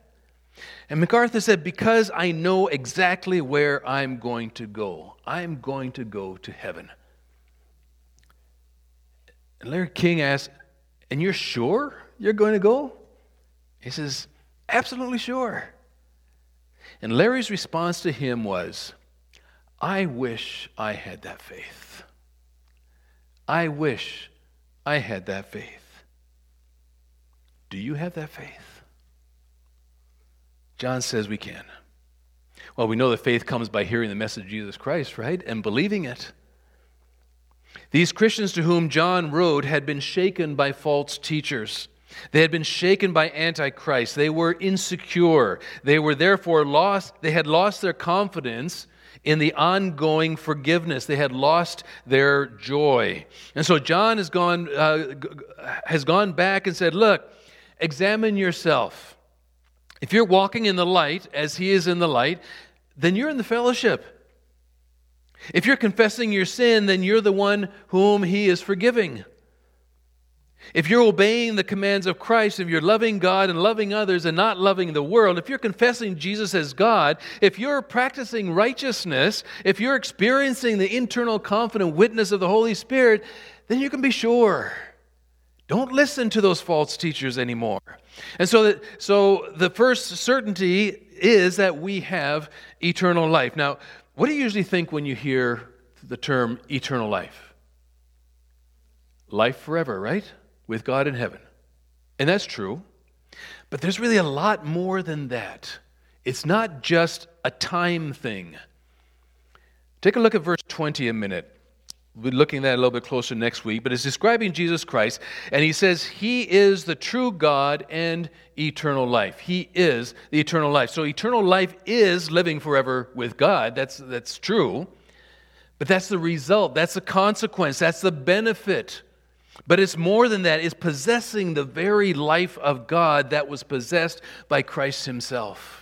And 0.89 0.99
MacArthur 0.99 1.39
said, 1.39 1.63
Because 1.63 2.11
I 2.13 2.31
know 2.31 2.67
exactly 2.67 3.41
where 3.41 3.87
I'm 3.87 4.17
going 4.17 4.51
to 4.51 4.67
go. 4.67 5.15
I'm 5.25 5.59
going 5.59 5.91
to 5.93 6.03
go 6.03 6.37
to 6.37 6.51
heaven. 6.51 6.89
And 9.61 9.71
Larry 9.71 9.89
King 9.89 10.21
asked, 10.21 10.49
And 11.11 11.21
you're 11.21 11.33
sure 11.33 11.95
you're 12.17 12.33
going 12.33 12.53
to 12.53 12.59
go? 12.59 12.93
He 13.79 13.89
says, 13.89 14.27
Absolutely 14.67 15.17
sure. 15.17 15.69
And 17.01 17.15
Larry's 17.15 17.49
response 17.49 18.01
to 18.01 18.11
him 18.11 18.43
was, 18.43 18.93
I 19.79 20.05
wish 20.05 20.69
I 20.77 20.93
had 20.93 21.21
that 21.21 21.41
faith. 21.41 22.03
I 23.49 23.67
wish 23.67 24.29
I 24.85 24.97
had 24.97 25.25
that 25.25 25.51
faith. 25.51 26.03
Do 27.71 27.79
you 27.79 27.95
have 27.95 28.13
that 28.13 28.29
faith? 28.29 28.83
John 30.77 31.01
says 31.01 31.27
we 31.27 31.37
can. 31.37 31.63
Well, 32.77 32.87
we 32.87 32.95
know 32.95 33.09
that 33.09 33.17
faith 33.17 33.47
comes 33.47 33.67
by 33.67 33.85
hearing 33.85 34.09
the 34.09 34.15
message 34.15 34.43
of 34.43 34.49
Jesus 34.51 34.77
Christ, 34.77 35.17
right? 35.17 35.41
And 35.47 35.63
believing 35.63 36.05
it. 36.05 36.31
These 37.89 38.11
Christians 38.11 38.53
to 38.53 38.61
whom 38.61 38.87
John 38.87 39.31
wrote 39.31 39.65
had 39.65 39.83
been 39.83 39.99
shaken 39.99 40.53
by 40.53 40.71
false 40.71 41.17
teachers. 41.17 41.87
They 42.31 42.41
had 42.41 42.51
been 42.51 42.61
shaken 42.61 43.13
by 43.13 43.31
Antichrist. 43.31 44.13
They 44.13 44.29
were 44.29 44.55
insecure. 44.59 45.59
They 45.83 45.97
were 45.97 46.13
therefore 46.13 46.65
lost. 46.65 47.15
They 47.21 47.31
had 47.31 47.47
lost 47.47 47.81
their 47.81 47.93
confidence 47.93 48.85
in 49.23 49.39
the 49.39 49.53
ongoing 49.53 50.35
forgiveness. 50.35 51.05
They 51.05 51.15
had 51.15 51.31
lost 51.31 51.83
their 52.05 52.45
joy. 52.45 53.25
And 53.55 53.65
so 53.65 53.79
John 53.79 54.17
has 54.17 54.29
gone, 54.29 54.73
uh, 54.73 55.15
has 55.85 56.03
gone 56.03 56.33
back 56.33 56.67
and 56.67 56.75
said, 56.75 56.95
Look, 56.95 57.29
examine 57.79 58.37
yourself. 58.37 59.17
If 60.01 60.13
you're 60.13 60.25
walking 60.25 60.65
in 60.65 60.75
the 60.75 60.85
light 60.85 61.27
as 61.33 61.57
he 61.57 61.71
is 61.71 61.87
in 61.87 61.99
the 61.99 62.07
light, 62.07 62.41
then 62.95 63.15
you're 63.15 63.29
in 63.29 63.37
the 63.37 63.43
fellowship. 63.43 64.05
If 65.53 65.65
you're 65.65 65.77
confessing 65.77 66.31
your 66.31 66.45
sin, 66.45 66.85
then 66.85 67.03
you're 67.03 67.21
the 67.21 67.31
one 67.31 67.69
whom 67.87 68.23
he 68.23 68.47
is 68.47 68.61
forgiving. 68.61 69.23
If 70.73 70.89
you're 70.89 71.01
obeying 71.01 71.55
the 71.55 71.63
commands 71.63 72.05
of 72.05 72.19
Christ, 72.19 72.59
if 72.59 72.67
you're 72.67 72.81
loving 72.81 73.19
God 73.19 73.49
and 73.49 73.61
loving 73.61 73.93
others 73.93 74.25
and 74.25 74.35
not 74.35 74.59
loving 74.59 74.93
the 74.93 75.03
world, 75.03 75.37
if 75.37 75.49
you're 75.49 75.57
confessing 75.57 76.17
Jesus 76.17 76.53
as 76.53 76.73
God, 76.73 77.17
if 77.41 77.57
you're 77.57 77.81
practicing 77.81 78.53
righteousness, 78.53 79.43
if 79.65 79.79
you're 79.79 79.95
experiencing 79.95 80.77
the 80.77 80.95
internal 80.95 81.39
confident 81.39 81.95
witness 81.95 82.31
of 82.31 82.39
the 82.39 82.47
Holy 82.47 82.73
Spirit, 82.73 83.23
then 83.67 83.79
you 83.79 83.89
can 83.89 84.01
be 84.01 84.11
sure. 84.11 84.73
Don't 85.67 85.91
listen 85.91 86.29
to 86.31 86.41
those 86.41 86.61
false 86.61 86.97
teachers 86.97 87.37
anymore. 87.37 87.81
And 88.39 88.49
so, 88.49 88.63
that, 88.63 88.83
so 88.97 89.51
the 89.55 89.69
first 89.69 90.07
certainty 90.07 90.87
is 90.87 91.57
that 91.57 91.77
we 91.77 91.99
have 92.01 92.49
eternal 92.83 93.29
life. 93.29 93.55
Now, 93.55 93.77
what 94.15 94.27
do 94.27 94.33
you 94.33 94.41
usually 94.41 94.63
think 94.63 94.91
when 94.91 95.05
you 95.05 95.15
hear 95.15 95.69
the 96.03 96.17
term 96.17 96.59
eternal 96.69 97.07
life? 97.07 97.53
Life 99.29 99.57
forever, 99.57 99.99
right? 99.99 100.25
With 100.69 100.83
God 100.85 101.07
in 101.07 101.15
heaven. 101.15 101.39
And 102.19 102.29
that's 102.29 102.45
true. 102.45 102.83
But 103.71 103.81
there's 103.81 103.99
really 103.99 104.17
a 104.17 104.23
lot 104.23 104.65
more 104.65 105.01
than 105.01 105.29
that. 105.29 105.79
It's 106.23 106.45
not 106.45 106.83
just 106.83 107.27
a 107.43 107.49
time 107.49 108.13
thing. 108.13 108.55
Take 110.01 110.15
a 110.15 110.19
look 110.19 110.35
at 110.35 110.43
verse 110.43 110.61
20 110.67 111.07
a 111.07 111.13
minute. 111.13 111.59
We'll 112.15 112.31
be 112.31 112.37
looking 112.37 112.59
at 112.59 112.63
that 112.63 112.75
a 112.75 112.77
little 112.77 112.91
bit 112.91 113.03
closer 113.03 113.33
next 113.33 113.65
week, 113.65 113.81
but 113.81 113.91
it's 113.91 114.03
describing 114.03 114.53
Jesus 114.53 114.83
Christ, 114.83 115.21
and 115.51 115.63
he 115.63 115.71
says 115.71 116.03
he 116.03 116.41
is 116.49 116.83
the 116.83 116.95
true 116.95 117.31
God 117.31 117.85
and 117.89 118.29
eternal 118.57 119.07
life. 119.07 119.39
He 119.39 119.69
is 119.73 120.13
the 120.29 120.39
eternal 120.39 120.71
life. 120.71 120.89
So 120.91 121.03
eternal 121.03 121.43
life 121.43 121.73
is 121.85 122.29
living 122.29 122.59
forever 122.59 123.09
with 123.15 123.37
God. 123.37 123.73
That's, 123.73 123.97
that's 123.97 124.37
true. 124.37 124.87
But 125.79 125.87
that's 125.87 126.09
the 126.09 126.19
result, 126.19 126.75
that's 126.75 126.93
the 126.93 127.01
consequence, 127.01 127.79
that's 127.79 128.01
the 128.01 128.11
benefit 128.11 129.01
but 129.67 129.79
it's 129.79 129.97
more 129.97 130.27
than 130.27 130.43
that, 130.43 130.59
it's 130.61 130.73
possessing 130.73 131.53
the 131.53 131.63
very 131.63 132.13
life 132.13 132.57
of 132.59 132.87
God 132.87 133.29
that 133.31 133.47
was 133.47 133.63
possessed 133.63 134.21
by 134.47 134.61
Christ 134.61 135.05
Himself. 135.05 135.79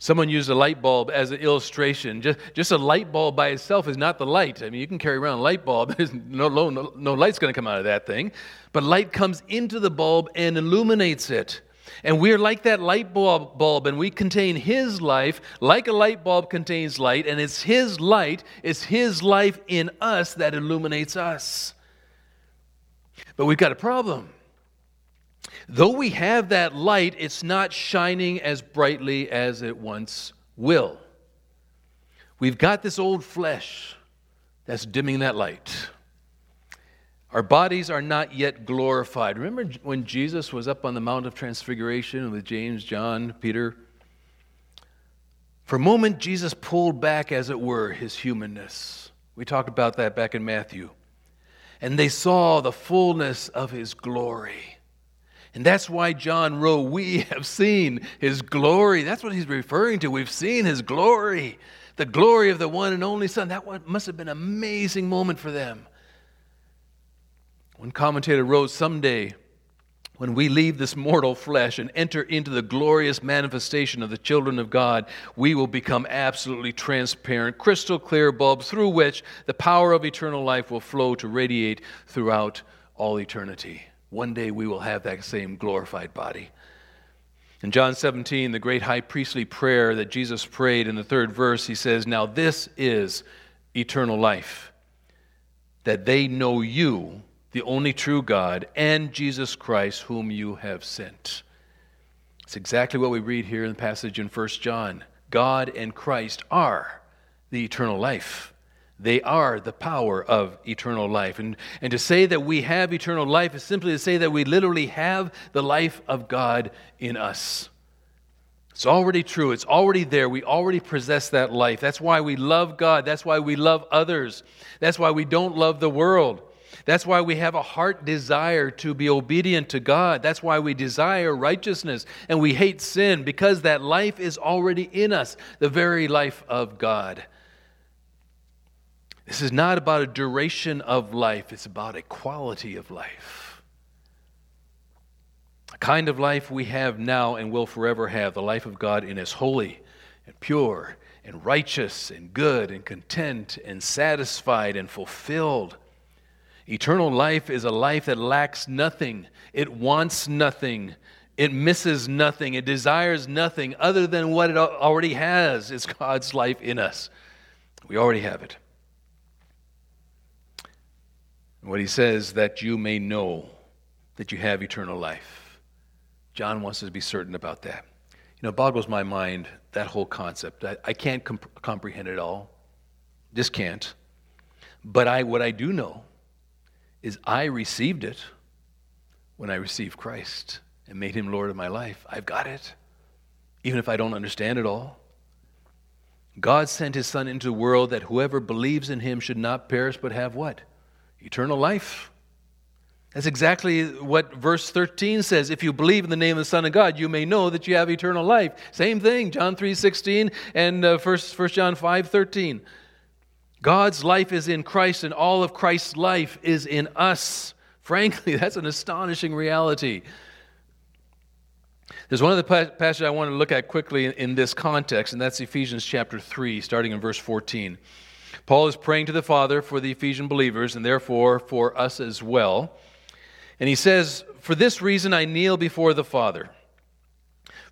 Someone 0.00 0.28
used 0.28 0.48
a 0.48 0.54
light 0.54 0.80
bulb 0.80 1.10
as 1.12 1.32
an 1.32 1.40
illustration. 1.40 2.22
Just, 2.22 2.38
just 2.54 2.70
a 2.70 2.78
light 2.78 3.10
bulb 3.10 3.34
by 3.34 3.48
itself 3.48 3.88
is 3.88 3.96
not 3.96 4.16
the 4.16 4.26
light. 4.26 4.62
I 4.62 4.70
mean, 4.70 4.80
you 4.80 4.86
can 4.86 4.98
carry 4.98 5.16
around 5.16 5.40
a 5.40 5.42
light 5.42 5.64
bulb, 5.64 5.94
there's 5.96 6.12
no, 6.12 6.48
no, 6.48 6.92
no 6.96 7.14
light's 7.14 7.38
going 7.38 7.52
to 7.52 7.56
come 7.56 7.66
out 7.66 7.78
of 7.78 7.84
that 7.84 8.06
thing. 8.06 8.32
But 8.72 8.84
light 8.84 9.12
comes 9.12 9.42
into 9.48 9.80
the 9.80 9.90
bulb 9.90 10.30
and 10.36 10.56
illuminates 10.56 11.30
it. 11.30 11.62
And 12.04 12.20
we're 12.20 12.38
like 12.38 12.62
that 12.62 12.80
light 12.80 13.12
bulb, 13.12 13.58
bulb, 13.58 13.86
and 13.86 13.98
we 13.98 14.10
contain 14.10 14.54
His 14.54 15.00
life, 15.00 15.40
like 15.60 15.88
a 15.88 15.92
light 15.92 16.22
bulb 16.22 16.50
contains 16.50 16.98
light, 16.98 17.26
and 17.26 17.40
it's 17.40 17.62
His 17.62 17.98
light, 17.98 18.44
it's 18.62 18.84
His 18.84 19.22
life 19.22 19.58
in 19.68 19.90
us 20.00 20.34
that 20.34 20.54
illuminates 20.54 21.16
us. 21.16 21.74
But 23.36 23.46
we've 23.46 23.58
got 23.58 23.72
a 23.72 23.76
problem. 23.76 24.28
Though 25.68 25.92
we 25.96 26.10
have 26.10 26.50
that 26.50 26.74
light, 26.74 27.14
it's 27.18 27.42
not 27.42 27.72
shining 27.72 28.40
as 28.40 28.62
brightly 28.62 29.30
as 29.30 29.62
it 29.62 29.76
once 29.76 30.32
will. 30.56 30.98
We've 32.38 32.58
got 32.58 32.82
this 32.82 32.98
old 32.98 33.24
flesh 33.24 33.96
that's 34.64 34.86
dimming 34.86 35.20
that 35.20 35.36
light. 35.36 35.88
Our 37.32 37.42
bodies 37.42 37.90
are 37.90 38.00
not 38.00 38.34
yet 38.34 38.64
glorified. 38.64 39.38
Remember 39.38 39.70
when 39.82 40.04
Jesus 40.04 40.52
was 40.52 40.66
up 40.66 40.84
on 40.84 40.94
the 40.94 41.00
Mount 41.00 41.26
of 41.26 41.34
Transfiguration 41.34 42.30
with 42.30 42.44
James, 42.44 42.84
John, 42.84 43.34
Peter? 43.40 43.76
For 45.64 45.76
a 45.76 45.80
moment, 45.80 46.18
Jesus 46.18 46.54
pulled 46.54 47.00
back, 47.00 47.30
as 47.30 47.50
it 47.50 47.60
were, 47.60 47.92
his 47.92 48.16
humanness. 48.16 49.12
We 49.36 49.44
talked 49.44 49.68
about 49.68 49.96
that 49.98 50.16
back 50.16 50.34
in 50.34 50.42
Matthew 50.44 50.90
and 51.80 51.98
they 51.98 52.08
saw 52.08 52.60
the 52.60 52.72
fullness 52.72 53.48
of 53.48 53.70
his 53.70 53.94
glory. 53.94 54.78
And 55.54 55.64
that's 55.64 55.88
why 55.88 56.12
John 56.12 56.60
wrote, 56.60 56.90
We 56.90 57.18
have 57.30 57.46
seen 57.46 58.06
his 58.18 58.42
glory. 58.42 59.02
That's 59.02 59.22
what 59.22 59.32
he's 59.32 59.48
referring 59.48 60.00
to. 60.00 60.10
We've 60.10 60.30
seen 60.30 60.64
his 60.64 60.82
glory, 60.82 61.58
the 61.96 62.06
glory 62.06 62.50
of 62.50 62.58
the 62.58 62.68
one 62.68 62.92
and 62.92 63.02
only 63.02 63.28
Son. 63.28 63.48
That 63.48 63.86
must 63.86 64.06
have 64.06 64.16
been 64.16 64.28
an 64.28 64.36
amazing 64.36 65.08
moment 65.08 65.38
for 65.38 65.50
them. 65.50 65.86
One 67.76 67.92
commentator 67.92 68.44
wrote, 68.44 68.70
Someday, 68.70 69.34
when 70.18 70.34
we 70.34 70.48
leave 70.48 70.78
this 70.78 70.94
mortal 70.94 71.34
flesh 71.34 71.78
and 71.78 71.90
enter 71.94 72.22
into 72.22 72.50
the 72.50 72.62
glorious 72.62 73.22
manifestation 73.22 74.02
of 74.02 74.10
the 74.10 74.18
children 74.18 74.58
of 74.58 74.68
God, 74.68 75.06
we 75.36 75.54
will 75.54 75.66
become 75.66 76.06
absolutely 76.10 76.72
transparent, 76.72 77.56
crystal 77.56 77.98
clear 77.98 78.30
bulbs 78.30 78.68
through 78.68 78.90
which 78.90 79.24
the 79.46 79.54
power 79.54 79.92
of 79.92 80.04
eternal 80.04 80.44
life 80.44 80.70
will 80.70 80.80
flow 80.80 81.14
to 81.14 81.28
radiate 81.28 81.80
throughout 82.06 82.62
all 82.96 83.18
eternity. 83.18 83.82
One 84.10 84.34
day 84.34 84.50
we 84.50 84.66
will 84.66 84.80
have 84.80 85.04
that 85.04 85.24
same 85.24 85.56
glorified 85.56 86.12
body. 86.14 86.50
In 87.62 87.70
John 87.70 87.94
17, 87.94 88.52
the 88.52 88.58
great 88.58 88.82
high 88.82 89.00
priestly 89.00 89.44
prayer 89.44 89.94
that 89.96 90.10
Jesus 90.10 90.44
prayed 90.44 90.86
in 90.86 90.94
the 90.94 91.04
third 91.04 91.32
verse, 91.32 91.66
he 91.66 91.74
says, 91.74 92.06
Now 92.06 92.26
this 92.26 92.68
is 92.76 93.24
eternal 93.74 94.18
life 94.18 94.72
that 95.84 96.04
they 96.04 96.28
know 96.28 96.60
you, 96.60 97.22
the 97.58 97.64
only 97.64 97.92
true 97.92 98.22
God, 98.22 98.68
and 98.76 99.12
Jesus 99.12 99.56
Christ, 99.56 100.02
whom 100.02 100.30
you 100.30 100.54
have 100.54 100.84
sent. 100.84 101.42
It's 102.44 102.54
exactly 102.54 103.00
what 103.00 103.10
we 103.10 103.18
read 103.18 103.46
here 103.46 103.64
in 103.64 103.70
the 103.70 103.74
passage 103.74 104.20
in 104.20 104.28
1 104.28 104.48
John. 104.60 105.02
God 105.28 105.72
and 105.74 105.92
Christ 105.92 106.44
are 106.52 107.02
the 107.50 107.64
eternal 107.64 107.98
life. 107.98 108.54
They 109.00 109.20
are 109.22 109.58
the 109.58 109.72
power 109.72 110.24
of 110.24 110.56
eternal 110.68 111.08
life. 111.08 111.40
And, 111.40 111.56
and 111.82 111.90
to 111.90 111.98
say 111.98 112.26
that 112.26 112.44
we 112.44 112.62
have 112.62 112.92
eternal 112.92 113.26
life 113.26 113.56
is 113.56 113.64
simply 113.64 113.90
to 113.90 113.98
say 113.98 114.18
that 114.18 114.30
we 114.30 114.44
literally 114.44 114.86
have 114.86 115.34
the 115.50 115.62
life 115.62 116.00
of 116.06 116.28
God 116.28 116.70
in 117.00 117.16
us. 117.16 117.70
It's 118.70 118.86
already 118.86 119.24
true. 119.24 119.50
It's 119.50 119.64
already 119.64 120.04
there. 120.04 120.28
We 120.28 120.44
already 120.44 120.78
possess 120.78 121.30
that 121.30 121.52
life. 121.52 121.80
That's 121.80 122.00
why 122.00 122.20
we 122.20 122.36
love 122.36 122.76
God. 122.76 123.04
That's 123.04 123.24
why 123.24 123.40
we 123.40 123.56
love 123.56 123.84
others. 123.90 124.44
That's 124.78 124.96
why 124.96 125.10
we 125.10 125.24
don't 125.24 125.56
love 125.56 125.80
the 125.80 125.90
world. 125.90 126.42
That's 126.84 127.06
why 127.06 127.20
we 127.20 127.36
have 127.36 127.54
a 127.54 127.62
heart 127.62 128.04
desire 128.04 128.70
to 128.72 128.94
be 128.94 129.08
obedient 129.08 129.68
to 129.70 129.80
God. 129.80 130.22
That's 130.22 130.42
why 130.42 130.58
we 130.58 130.74
desire 130.74 131.34
righteousness 131.34 132.06
and 132.28 132.40
we 132.40 132.54
hate 132.54 132.80
sin 132.80 133.24
because 133.24 133.62
that 133.62 133.82
life 133.82 134.20
is 134.20 134.38
already 134.38 134.88
in 134.92 135.12
us, 135.12 135.36
the 135.58 135.68
very 135.68 136.08
life 136.08 136.42
of 136.48 136.78
God. 136.78 137.24
This 139.26 139.42
is 139.42 139.52
not 139.52 139.76
about 139.76 140.02
a 140.02 140.06
duration 140.06 140.80
of 140.80 141.12
life, 141.12 141.52
it's 141.52 141.66
about 141.66 141.96
a 141.96 142.02
quality 142.02 142.76
of 142.76 142.90
life. 142.90 143.62
A 145.74 145.78
kind 145.78 146.08
of 146.08 146.18
life 146.18 146.50
we 146.50 146.64
have 146.64 146.98
now 146.98 147.34
and 147.34 147.52
will 147.52 147.66
forever 147.66 148.08
have 148.08 148.32
the 148.32 148.42
life 148.42 148.64
of 148.64 148.78
God 148.78 149.04
in 149.04 149.18
us, 149.18 149.32
holy 149.32 149.80
and 150.26 150.38
pure 150.40 150.96
and 151.24 151.44
righteous 151.44 152.10
and 152.10 152.32
good 152.32 152.70
and 152.70 152.84
content 152.86 153.58
and 153.64 153.82
satisfied 153.82 154.76
and 154.76 154.88
fulfilled. 154.88 155.76
Eternal 156.70 157.10
life 157.10 157.48
is 157.48 157.64
a 157.64 157.70
life 157.70 158.04
that 158.04 158.18
lacks 158.18 158.68
nothing, 158.68 159.26
it 159.54 159.72
wants 159.72 160.28
nothing, 160.28 160.94
it 161.38 161.50
misses 161.50 162.08
nothing, 162.08 162.52
it 162.54 162.66
desires 162.66 163.26
nothing 163.26 163.74
other 163.78 164.06
than 164.06 164.32
what 164.32 164.50
it 164.50 164.56
already 164.58 165.14
has. 165.14 165.70
It's 165.70 165.86
God's 165.86 166.34
life 166.34 166.60
in 166.60 166.78
us. 166.78 167.08
We 167.86 167.96
already 167.96 168.20
have 168.20 168.42
it. 168.42 168.58
What 171.62 171.80
he 171.80 171.86
says, 171.86 172.34
that 172.34 172.60
you 172.60 172.76
may 172.76 172.98
know 172.98 173.48
that 174.16 174.30
you 174.30 174.36
have 174.36 174.62
eternal 174.62 174.98
life. 174.98 175.58
John 176.34 176.60
wants 176.60 176.82
us 176.82 176.88
to 176.88 176.92
be 176.92 177.00
certain 177.00 177.34
about 177.34 177.62
that. 177.62 177.86
You 178.10 178.18
know, 178.42 178.52
boggles 178.52 178.88
my 178.88 179.02
mind, 179.02 179.48
that 179.72 179.86
whole 179.86 180.06
concept. 180.06 180.64
I, 180.64 180.76
I 180.84 180.92
can't 180.92 181.24
comp- 181.24 181.62
comprehend 181.62 182.08
it 182.08 182.18
all. 182.18 182.50
Just 183.32 183.54
can't. 183.54 183.94
But 184.84 185.08
I, 185.08 185.22
what 185.22 185.40
I 185.40 185.50
do 185.50 185.72
know 185.72 186.02
is 187.02 187.18
I 187.24 187.44
received 187.44 188.04
it 188.04 188.18
when 189.36 189.50
I 189.50 189.54
received 189.54 189.96
Christ 189.96 190.60
and 190.88 190.98
made 190.98 191.14
him 191.14 191.30
Lord 191.30 191.50
of 191.50 191.56
my 191.56 191.68
life. 191.68 192.04
I've 192.08 192.26
got 192.26 192.46
it, 192.46 192.74
even 193.62 193.78
if 193.78 193.88
I 193.88 193.96
don't 193.96 194.14
understand 194.14 194.58
it 194.58 194.66
all. 194.66 194.98
God 196.40 196.68
sent 196.68 196.94
his 196.94 197.06
Son 197.06 197.26
into 197.26 197.48
the 197.48 197.52
world 197.52 197.90
that 197.90 198.04
whoever 198.04 198.40
believes 198.40 198.90
in 198.90 199.00
him 199.00 199.20
should 199.20 199.36
not 199.36 199.68
perish 199.68 199.96
but 199.96 200.12
have 200.12 200.34
what? 200.34 200.60
eternal 201.20 201.58
life. 201.58 202.10
That's 203.14 203.26
exactly 203.26 203.86
what 203.86 204.34
verse 204.34 204.70
13 204.70 205.22
says. 205.22 205.50
If 205.50 205.62
you 205.62 205.72
believe 205.72 206.04
in 206.04 206.10
the 206.10 206.16
name 206.16 206.36
of 206.36 206.42
the 206.42 206.44
Son 206.44 206.64
of 206.64 206.72
God, 206.72 206.98
you 206.98 207.08
may 207.08 207.24
know 207.24 207.50
that 207.50 207.66
you 207.66 207.74
have 207.76 207.90
eternal 207.90 208.24
life. 208.24 208.52
Same 208.70 209.00
thing, 209.00 209.30
John 209.30 209.56
3 209.56 209.74
16 209.74 210.30
and 210.54 210.84
uh, 210.84 210.98
1, 210.98 211.18
1 211.36 211.48
John 211.48 211.74
5 211.74 212.08
13. 212.08 212.60
God's 213.62 214.04
life 214.04 214.32
is 214.32 214.48
in 214.48 214.62
Christ, 214.62 215.04
and 215.04 215.12
all 215.12 215.42
of 215.42 215.52
Christ's 215.52 215.96
life 215.96 216.38
is 216.42 216.66
in 216.66 216.88
us. 216.94 217.54
Frankly, 217.80 218.36
that's 218.36 218.56
an 218.56 218.66
astonishing 218.66 219.34
reality. 219.34 220.02
There's 222.08 222.22
one 222.22 222.32
other 222.32 222.42
passage 222.42 223.02
I 223.02 223.10
want 223.10 223.30
to 223.30 223.36
look 223.36 223.52
at 223.52 223.68
quickly 223.68 224.06
in 224.06 224.34
this 224.34 224.54
context, 224.54 225.12
and 225.12 225.20
that's 225.20 225.40
Ephesians 225.40 225.84
chapter 225.84 226.18
3, 226.18 226.60
starting 226.60 226.92
in 226.92 227.00
verse 227.00 227.18
14. 227.18 227.76
Paul 228.46 228.68
is 228.68 228.76
praying 228.76 229.06
to 229.06 229.12
the 229.12 229.22
Father 229.22 229.60
for 229.60 229.80
the 229.80 229.90
Ephesian 229.90 230.28
believers 230.28 230.76
and 230.76 230.84
therefore 230.84 231.38
for 231.38 231.78
us 231.78 232.00
as 232.00 232.22
well. 232.22 232.72
And 233.60 233.68
he 233.68 233.74
says, 233.74 234.24
For 234.40 234.54
this 234.54 234.80
reason 234.80 235.12
I 235.12 235.24
kneel 235.24 235.56
before 235.56 235.92
the 235.92 236.04
Father, 236.04 236.50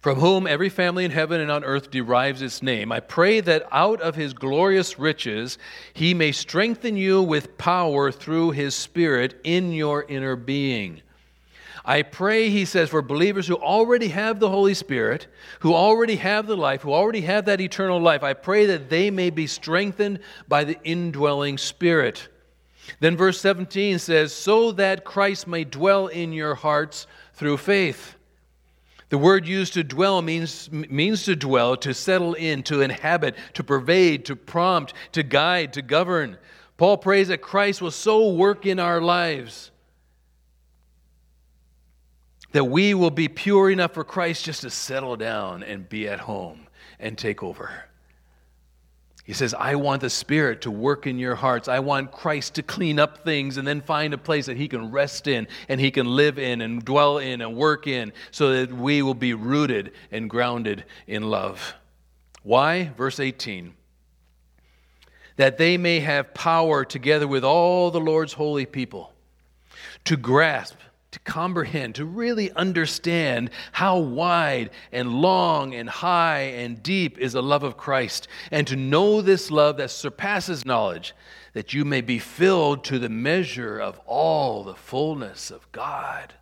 from 0.07 0.21
whom 0.21 0.47
every 0.47 0.69
family 0.69 1.05
in 1.05 1.11
heaven 1.11 1.41
and 1.41 1.51
on 1.51 1.65
earth 1.65 1.91
derives 1.91 2.41
its 2.41 2.63
name. 2.63 2.93
I 2.93 3.01
pray 3.01 3.41
that 3.41 3.67
out 3.73 4.01
of 4.01 4.15
his 4.15 4.35
glorious 4.35 5.01
riches 5.01 5.59
he 5.95 6.15
may 6.15 6.31
strengthen 6.31 6.97
you 6.97 7.21
with 7.21 7.59
power 7.59 8.13
through 8.13 8.53
his 8.53 8.77
Spirit 8.77 9.41
in 9.43 9.73
your 9.73 10.05
inner 10.05 10.37
being 10.37 11.03
I 11.85 12.03
pray, 12.03 12.51
he 12.51 12.67
says, 12.67 12.91
for 12.91 13.03
believers 13.03 13.49
who 13.49 13.57
already 13.57 14.07
have 14.09 14.39
the 14.39 14.49
Holy 14.49 14.75
Spirit, 14.75 15.27
who 15.61 15.75
already 15.75 16.17
have 16.17 16.47
the 16.47 16.57
life, 16.57 16.83
who 16.83 16.93
already 16.93 17.23
have 17.23 17.47
that 17.47 17.61
eternal 17.61 18.01
life. 18.01 18.23
I 18.23 18.35
pray 18.35 18.67
that 18.67 18.89
they 18.89 19.11
may 19.11 19.31
be 19.31 19.49
strengthened 19.49 20.21
by 20.47 20.63
the 20.63 20.79
indwelling 20.85 21.59
Spirit. 21.59 22.29
Then 23.01 23.17
verse 23.17 23.41
17 23.41 23.99
says, 23.99 24.33
so 24.33 24.71
that 24.73 25.05
Christ 25.05 25.49
may 25.49 25.65
dwell 25.65 26.09
in 26.09 26.33
your 26.33 26.55
hearts 26.55 27.09
through 27.35 27.57
faith. 27.57 28.16
The 29.09 29.19
word 29.19 29.47
used 29.47 29.75
to 29.75 29.85
dwell 29.85 30.21
means, 30.21 30.71
means 30.71 31.25
to 31.25 31.37
dwell, 31.37 31.77
to 31.79 31.95
settle 31.95 32.35
in, 32.35 32.63
to 32.65 32.81
inhabit, 32.81 33.37
to 33.55 33.63
pervade, 33.63 34.25
to 34.27 34.35
prompt, 34.37 34.95
to 35.13 35.23
guide, 35.23 35.73
to 35.75 35.83
govern. 35.83 36.39
Paul 36.77 36.99
prays 36.99 37.29
that 37.29 37.41
Christ 37.41 37.81
will 37.81 37.93
so 37.93 38.33
work 38.33 38.67
in 38.67 38.81
our 38.81 39.01
lives 39.01 39.71
that 42.53 42.65
we 42.65 42.95
will 42.95 43.11
be 43.11 43.29
pure 43.29 43.71
enough 43.71 43.93
for 43.95 44.03
Christ 44.03 44.45
just 44.45 44.63
to 44.63 44.71
settle 44.71 45.17
down 45.17 45.63
and 45.63 45.89
be 45.89 46.09
at 46.09 46.21
home 46.21 46.67
and 46.99 47.17
take 47.17 47.43
over. 47.43 47.86
He 49.27 49.33
says, 49.33 49.55
I 49.55 49.75
want 49.75 50.03
the 50.03 50.09
Spirit 50.11 50.61
to 50.63 50.71
work 50.71 51.05
in 51.09 51.19
your 51.19 51.35
hearts. 51.35 51.67
I 51.67 51.81
want 51.81 52.13
Christ 52.13 52.55
to 52.55 52.63
clean 52.63 53.01
up 53.01 53.25
things 53.25 53.57
and 53.57 53.67
then 53.67 53.81
find 53.81 54.15
a 54.15 54.19
place 54.19 54.47
that 54.47 54.57
He 54.57 54.69
can 54.69 54.93
rest 54.93 55.27
in 55.27 55.49
and 55.69 55.81
He 55.81 55.91
can 55.91 56.07
live 56.07 56.39
in 56.39 56.61
and 56.61 56.85
dwell 56.85 57.19
in 57.19 57.41
and 57.41 57.57
work 57.57 57.89
in 57.89 58.13
so 58.31 58.53
that 58.53 58.73
we 58.73 59.03
will 59.03 59.15
be 59.15 59.35
rooted 59.35 59.93
and 60.13 60.31
grounded 60.31 60.85
in 61.09 61.25
love. 61.29 61.75
Why? 62.45 62.93
Verse 62.97 63.19
18 63.19 63.75
that 65.37 65.59
they 65.59 65.77
may 65.77 66.01
have 66.01 66.33
power 66.33 66.83
together 66.83 67.29
with 67.29 67.45
all 67.45 67.91
the 67.91 68.01
Lord's 68.01 68.33
holy 68.33 68.65
people 68.65 69.13
to 70.05 70.17
grasp 70.17 70.77
to 71.17 71.21
comprehend, 71.21 71.95
to 71.95 72.05
really 72.05 72.53
understand 72.53 73.49
how 73.73 73.99
wide 73.99 74.69
and 74.93 75.11
long 75.11 75.75
and 75.75 75.89
high 75.89 76.41
and 76.41 76.83
deep 76.83 77.17
is 77.17 77.33
the 77.33 77.43
love 77.43 77.63
of 77.63 77.79
Christ, 77.79 78.29
and 78.51 78.67
to 78.67 78.77
know 78.77 79.23
this 79.23 79.51
love 79.51 79.79
that 79.79 79.91
surpasses 79.91 80.67
knowledge, 80.67 81.15
that 81.55 81.73
you 81.73 81.87
may 81.87 82.03
be 82.03 82.19
filled 82.19 82.85
to 82.85 82.99
the 82.99 83.09
measure 83.09 83.79
of 83.79 83.99
all 84.05 84.63
the 84.63 84.75
fullness 84.75 85.51
of 85.51 85.73
God. 85.73 86.35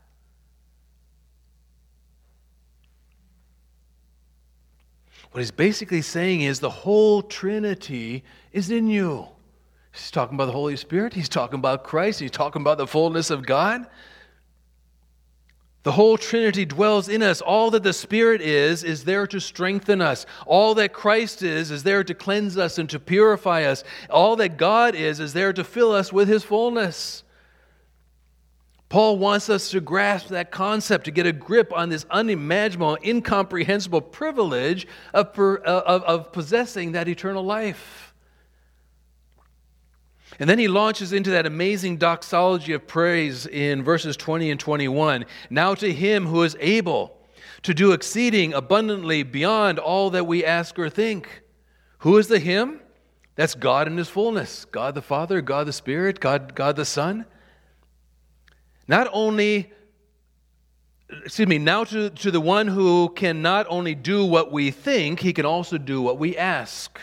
What 5.30 5.38
he's 5.38 5.52
basically 5.52 6.02
saying 6.02 6.40
is 6.40 6.58
the 6.58 6.68
whole 6.68 7.22
Trinity 7.22 8.24
is 8.52 8.72
in 8.72 8.88
you. 8.88 9.28
He's 9.92 10.10
talking 10.10 10.34
about 10.34 10.46
the 10.46 10.52
Holy 10.52 10.76
Spirit, 10.76 11.14
he's 11.14 11.28
talking 11.28 11.60
about 11.60 11.84
Christ, 11.84 12.18
he's 12.18 12.32
talking 12.32 12.62
about 12.62 12.78
the 12.78 12.88
fullness 12.88 13.30
of 13.30 13.46
God. 13.46 13.86
The 15.84 15.92
whole 15.92 16.16
Trinity 16.16 16.64
dwells 16.64 17.10
in 17.10 17.22
us. 17.22 17.42
All 17.42 17.70
that 17.70 17.82
the 17.82 17.92
Spirit 17.92 18.40
is, 18.40 18.82
is 18.82 19.04
there 19.04 19.26
to 19.26 19.38
strengthen 19.38 20.00
us. 20.00 20.24
All 20.46 20.74
that 20.76 20.94
Christ 20.94 21.42
is, 21.42 21.70
is 21.70 21.82
there 21.82 22.02
to 22.02 22.14
cleanse 22.14 22.56
us 22.56 22.78
and 22.78 22.88
to 22.88 22.98
purify 22.98 23.64
us. 23.64 23.84
All 24.08 24.34
that 24.36 24.56
God 24.56 24.94
is, 24.94 25.20
is 25.20 25.34
there 25.34 25.52
to 25.52 25.62
fill 25.62 25.92
us 25.92 26.10
with 26.10 26.26
His 26.26 26.42
fullness. 26.42 27.22
Paul 28.88 29.18
wants 29.18 29.50
us 29.50 29.70
to 29.70 29.80
grasp 29.80 30.28
that 30.28 30.50
concept, 30.50 31.04
to 31.04 31.10
get 31.10 31.26
a 31.26 31.32
grip 31.32 31.70
on 31.74 31.90
this 31.90 32.06
unimaginable, 32.10 32.96
incomprehensible 33.04 34.00
privilege 34.00 34.86
of, 35.12 35.38
of, 35.38 36.02
of 36.04 36.32
possessing 36.32 36.92
that 36.92 37.08
eternal 37.08 37.44
life. 37.44 38.13
And 40.38 40.50
then 40.50 40.58
he 40.58 40.68
launches 40.68 41.12
into 41.12 41.30
that 41.30 41.46
amazing 41.46 41.98
doxology 41.98 42.72
of 42.72 42.86
praise 42.86 43.46
in 43.46 43.84
verses 43.84 44.16
20 44.16 44.50
and 44.50 44.60
21. 44.60 45.26
Now 45.50 45.74
to 45.74 45.92
him 45.92 46.26
who 46.26 46.42
is 46.42 46.56
able 46.60 47.16
to 47.62 47.74
do 47.74 47.92
exceeding 47.92 48.52
abundantly 48.52 49.22
beyond 49.22 49.78
all 49.78 50.10
that 50.10 50.26
we 50.26 50.44
ask 50.44 50.78
or 50.78 50.90
think. 50.90 51.42
Who 51.98 52.18
is 52.18 52.28
the 52.28 52.38
him? 52.38 52.80
That's 53.36 53.54
God 53.54 53.86
in 53.86 53.96
his 53.96 54.08
fullness 54.08 54.64
God 54.64 54.94
the 54.94 55.02
Father, 55.02 55.40
God 55.40 55.66
the 55.66 55.72
Spirit, 55.72 56.20
God, 56.20 56.54
God 56.54 56.76
the 56.76 56.84
Son. 56.84 57.26
Not 58.86 59.08
only, 59.12 59.72
excuse 61.24 61.48
me, 61.48 61.58
now 61.58 61.84
to, 61.84 62.10
to 62.10 62.30
the 62.30 62.40
one 62.40 62.68
who 62.68 63.08
can 63.08 63.40
not 63.40 63.66
only 63.70 63.94
do 63.94 64.24
what 64.24 64.52
we 64.52 64.70
think, 64.70 65.20
he 65.20 65.32
can 65.32 65.46
also 65.46 65.78
do 65.78 66.02
what 66.02 66.18
we 66.18 66.36
ask. 66.36 66.98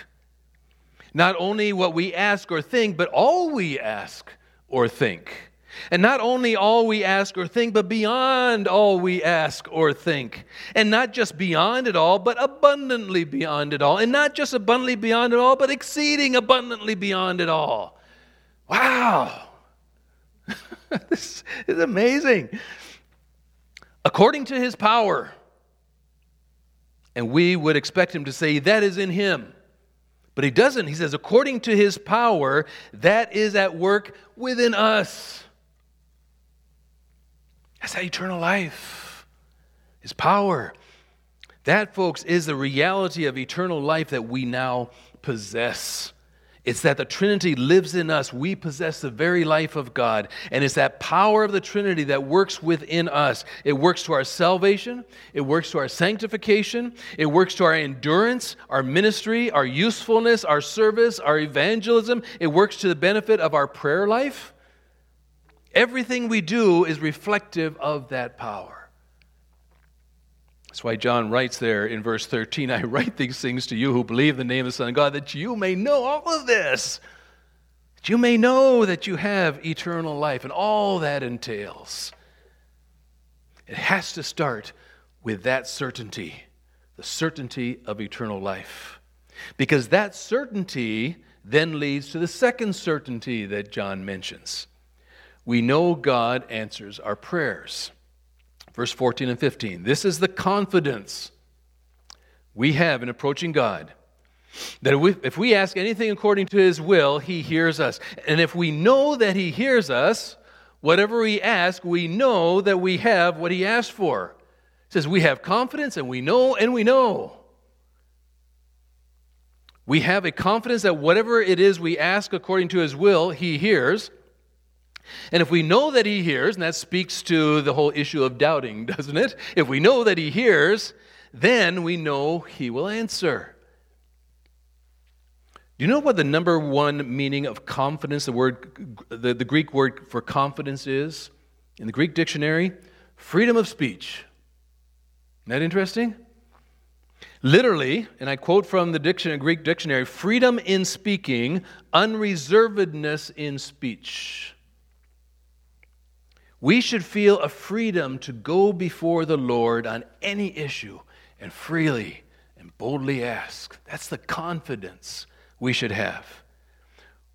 Not 1.13 1.35
only 1.37 1.73
what 1.73 1.93
we 1.93 2.13
ask 2.13 2.51
or 2.51 2.61
think, 2.61 2.97
but 2.97 3.09
all 3.09 3.51
we 3.51 3.79
ask 3.79 4.31
or 4.67 4.87
think. 4.87 5.51
And 5.89 6.01
not 6.01 6.19
only 6.19 6.55
all 6.55 6.85
we 6.85 7.03
ask 7.03 7.37
or 7.37 7.47
think, 7.47 7.73
but 7.73 7.87
beyond 7.87 8.67
all 8.67 8.99
we 8.99 9.23
ask 9.23 9.67
or 9.71 9.93
think. 9.93 10.45
And 10.75 10.89
not 10.91 11.13
just 11.13 11.37
beyond 11.37 11.87
it 11.87 11.95
all, 11.95 12.19
but 12.19 12.41
abundantly 12.41 13.23
beyond 13.23 13.73
it 13.73 13.81
all. 13.81 13.97
And 13.97 14.11
not 14.11 14.35
just 14.35 14.53
abundantly 14.53 14.95
beyond 14.95 15.33
it 15.33 15.39
all, 15.39 15.55
but 15.55 15.69
exceeding 15.69 16.35
abundantly 16.35 16.95
beyond 16.95 17.41
it 17.41 17.49
all. 17.49 17.99
Wow. 18.67 19.47
this 21.09 21.43
is 21.67 21.79
amazing. 21.79 22.49
According 24.03 24.45
to 24.45 24.59
his 24.59 24.75
power. 24.75 25.31
And 27.15 27.29
we 27.29 27.55
would 27.55 27.75
expect 27.75 28.15
him 28.15 28.25
to 28.25 28.31
say, 28.31 28.59
That 28.59 28.83
is 28.83 28.97
in 28.97 29.09
him. 29.09 29.53
But 30.33 30.43
he 30.43 30.51
doesn't. 30.51 30.87
He 30.87 30.93
says, 30.93 31.13
According 31.13 31.61
to 31.61 31.75
his 31.75 31.97
power, 31.97 32.65
that 32.93 33.33
is 33.35 33.55
at 33.55 33.75
work 33.75 34.15
within 34.35 34.73
us. 34.73 35.43
That's 37.81 37.93
that 37.93 38.03
eternal 38.03 38.39
life, 38.39 39.25
His 39.99 40.13
power. 40.13 40.73
That, 41.63 41.93
folks, 41.93 42.23
is 42.23 42.45
the 42.45 42.55
reality 42.55 43.25
of 43.25 43.37
eternal 43.37 43.81
life 43.81 44.09
that 44.09 44.23
we 44.23 44.45
now 44.45 44.91
possess. 45.21 46.13
It's 46.63 46.81
that 46.81 46.97
the 46.97 47.05
Trinity 47.05 47.55
lives 47.55 47.95
in 47.95 48.11
us. 48.11 48.31
We 48.31 48.55
possess 48.55 49.01
the 49.01 49.09
very 49.09 49.43
life 49.43 49.75
of 49.75 49.95
God. 49.95 50.27
And 50.51 50.63
it's 50.63 50.75
that 50.75 50.99
power 50.99 51.43
of 51.43 51.51
the 51.51 51.61
Trinity 51.61 52.03
that 52.05 52.23
works 52.23 52.61
within 52.61 53.09
us. 53.09 53.45
It 53.63 53.73
works 53.73 54.03
to 54.03 54.13
our 54.13 54.23
salvation, 54.23 55.03
it 55.33 55.41
works 55.41 55.71
to 55.71 55.79
our 55.79 55.87
sanctification, 55.87 56.93
it 57.17 57.25
works 57.25 57.55
to 57.55 57.63
our 57.63 57.73
endurance, 57.73 58.57
our 58.69 58.83
ministry, 58.83 59.49
our 59.49 59.65
usefulness, 59.65 60.45
our 60.45 60.61
service, 60.61 61.19
our 61.19 61.39
evangelism. 61.39 62.21
It 62.39 62.47
works 62.47 62.77
to 62.77 62.87
the 62.87 62.95
benefit 62.95 63.39
of 63.39 63.55
our 63.55 63.67
prayer 63.67 64.07
life. 64.07 64.53
Everything 65.73 66.27
we 66.27 66.41
do 66.41 66.85
is 66.85 66.99
reflective 66.99 67.75
of 67.77 68.09
that 68.09 68.37
power. 68.37 68.80
That's 70.71 70.85
why 70.85 70.95
John 70.95 71.29
writes 71.29 71.57
there 71.57 71.85
in 71.85 72.01
verse 72.01 72.25
13 72.25 72.71
I 72.71 72.83
write 72.83 73.17
these 73.17 73.41
things 73.41 73.67
to 73.67 73.75
you 73.75 73.91
who 73.91 74.05
believe 74.05 74.37
the 74.37 74.45
name 74.45 74.61
of 74.61 74.67
the 74.67 74.71
Son 74.71 74.87
of 74.87 74.95
God, 74.95 75.11
that 75.11 75.35
you 75.35 75.57
may 75.57 75.75
know 75.75 76.05
all 76.05 76.33
of 76.33 76.47
this. 76.47 77.01
That 77.97 78.07
you 78.07 78.17
may 78.17 78.37
know 78.37 78.85
that 78.85 79.05
you 79.05 79.17
have 79.17 79.65
eternal 79.65 80.17
life 80.17 80.45
and 80.45 80.51
all 80.53 80.99
that 80.99 81.23
entails. 81.23 82.13
It 83.67 83.75
has 83.75 84.13
to 84.13 84.23
start 84.23 84.71
with 85.21 85.43
that 85.43 85.67
certainty, 85.67 86.41
the 86.95 87.03
certainty 87.03 87.81
of 87.85 87.99
eternal 87.99 88.39
life. 88.39 89.01
Because 89.57 89.89
that 89.89 90.15
certainty 90.15 91.17
then 91.43 91.81
leads 91.81 92.11
to 92.11 92.19
the 92.19 92.29
second 92.29 92.77
certainty 92.77 93.45
that 93.45 93.73
John 93.73 94.05
mentions 94.05 94.67
we 95.43 95.61
know 95.61 95.95
God 95.95 96.49
answers 96.49 96.97
our 96.97 97.17
prayers. 97.17 97.91
Verse 98.73 98.91
14 98.91 99.29
and 99.29 99.39
15. 99.39 99.83
This 99.83 100.05
is 100.05 100.19
the 100.19 100.27
confidence 100.27 101.31
we 102.53 102.73
have 102.73 103.03
in 103.03 103.09
approaching 103.09 103.51
God. 103.51 103.93
That 104.81 104.93
if 104.93 104.99
we, 104.99 105.15
if 105.23 105.37
we 105.37 105.55
ask 105.55 105.77
anything 105.77 106.11
according 106.11 106.47
to 106.47 106.57
his 106.57 106.81
will, 106.81 107.19
he 107.19 107.41
hears 107.41 107.79
us. 107.79 107.99
And 108.27 108.41
if 108.41 108.53
we 108.53 108.71
know 108.71 109.15
that 109.15 109.35
he 109.35 109.51
hears 109.51 109.89
us, 109.89 110.35
whatever 110.81 111.21
we 111.21 111.41
ask, 111.41 111.83
we 111.85 112.07
know 112.07 112.61
that 112.61 112.79
we 112.79 112.97
have 112.97 113.37
what 113.37 113.51
he 113.51 113.65
asked 113.65 113.93
for. 113.93 114.35
It 114.87 114.93
says 114.93 115.07
we 115.07 115.21
have 115.21 115.41
confidence 115.41 115.95
and 115.95 116.09
we 116.09 116.21
know 116.21 116.55
and 116.55 116.73
we 116.73 116.83
know. 116.83 117.37
We 119.85 120.01
have 120.01 120.25
a 120.25 120.31
confidence 120.31 120.83
that 120.83 120.97
whatever 120.97 121.41
it 121.41 121.59
is 121.59 121.79
we 121.79 121.97
ask 121.97 122.33
according 122.33 122.69
to 122.69 122.79
his 122.79 122.95
will, 122.95 123.31
he 123.31 123.57
hears. 123.57 124.11
And 125.31 125.41
if 125.41 125.49
we 125.49 125.63
know 125.63 125.91
that 125.91 126.05
he 126.05 126.23
hears, 126.23 126.55
and 126.55 126.63
that 126.63 126.75
speaks 126.75 127.21
to 127.23 127.61
the 127.61 127.73
whole 127.73 127.91
issue 127.95 128.23
of 128.23 128.37
doubting, 128.37 128.85
doesn't 128.87 129.17
it? 129.17 129.35
If 129.55 129.67
we 129.67 129.79
know 129.79 130.03
that 130.03 130.17
he 130.17 130.29
hears, 130.29 130.93
then 131.33 131.83
we 131.83 131.97
know 131.97 132.39
he 132.39 132.69
will 132.69 132.87
answer. 132.87 133.55
Do 135.77 135.85
you 135.85 135.87
know 135.87 135.99
what 135.99 136.15
the 136.15 136.23
number 136.23 136.59
one 136.59 137.15
meaning 137.15 137.47
of 137.47 137.65
confidence, 137.65 138.25
the 138.25 138.31
word 138.31 138.97
the, 139.09 139.33
the 139.33 139.45
Greek 139.45 139.73
word 139.73 140.07
for 140.09 140.21
confidence 140.21 140.85
is? 140.85 141.31
In 141.79 141.87
the 141.87 141.91
Greek 141.91 142.13
dictionary, 142.13 142.73
freedom 143.15 143.57
of 143.57 143.67
speech. 143.67 144.25
Isn't 145.43 145.49
that 145.49 145.61
interesting? 145.63 146.15
Literally, 147.41 148.07
and 148.19 148.29
I 148.29 148.35
quote 148.35 148.67
from 148.67 148.91
the 148.91 148.99
dictionary, 148.99 149.39
Greek 149.39 149.63
dictionary, 149.63 150.05
freedom 150.05 150.59
in 150.59 150.85
speaking, 150.85 151.63
unreservedness 151.91 153.31
in 153.35 153.57
speech. 153.57 154.55
We 156.61 156.79
should 156.79 157.03
feel 157.03 157.39
a 157.39 157.49
freedom 157.49 158.19
to 158.19 158.31
go 158.31 158.71
before 158.71 159.25
the 159.25 159.37
Lord 159.37 159.87
on 159.87 160.03
any 160.21 160.55
issue 160.55 160.99
and 161.39 161.51
freely 161.51 162.23
and 162.55 162.77
boldly 162.77 163.23
ask. 163.23 163.77
That's 163.85 164.07
the 164.07 164.19
confidence 164.19 165.25
we 165.59 165.73
should 165.73 165.91
have. 165.91 166.43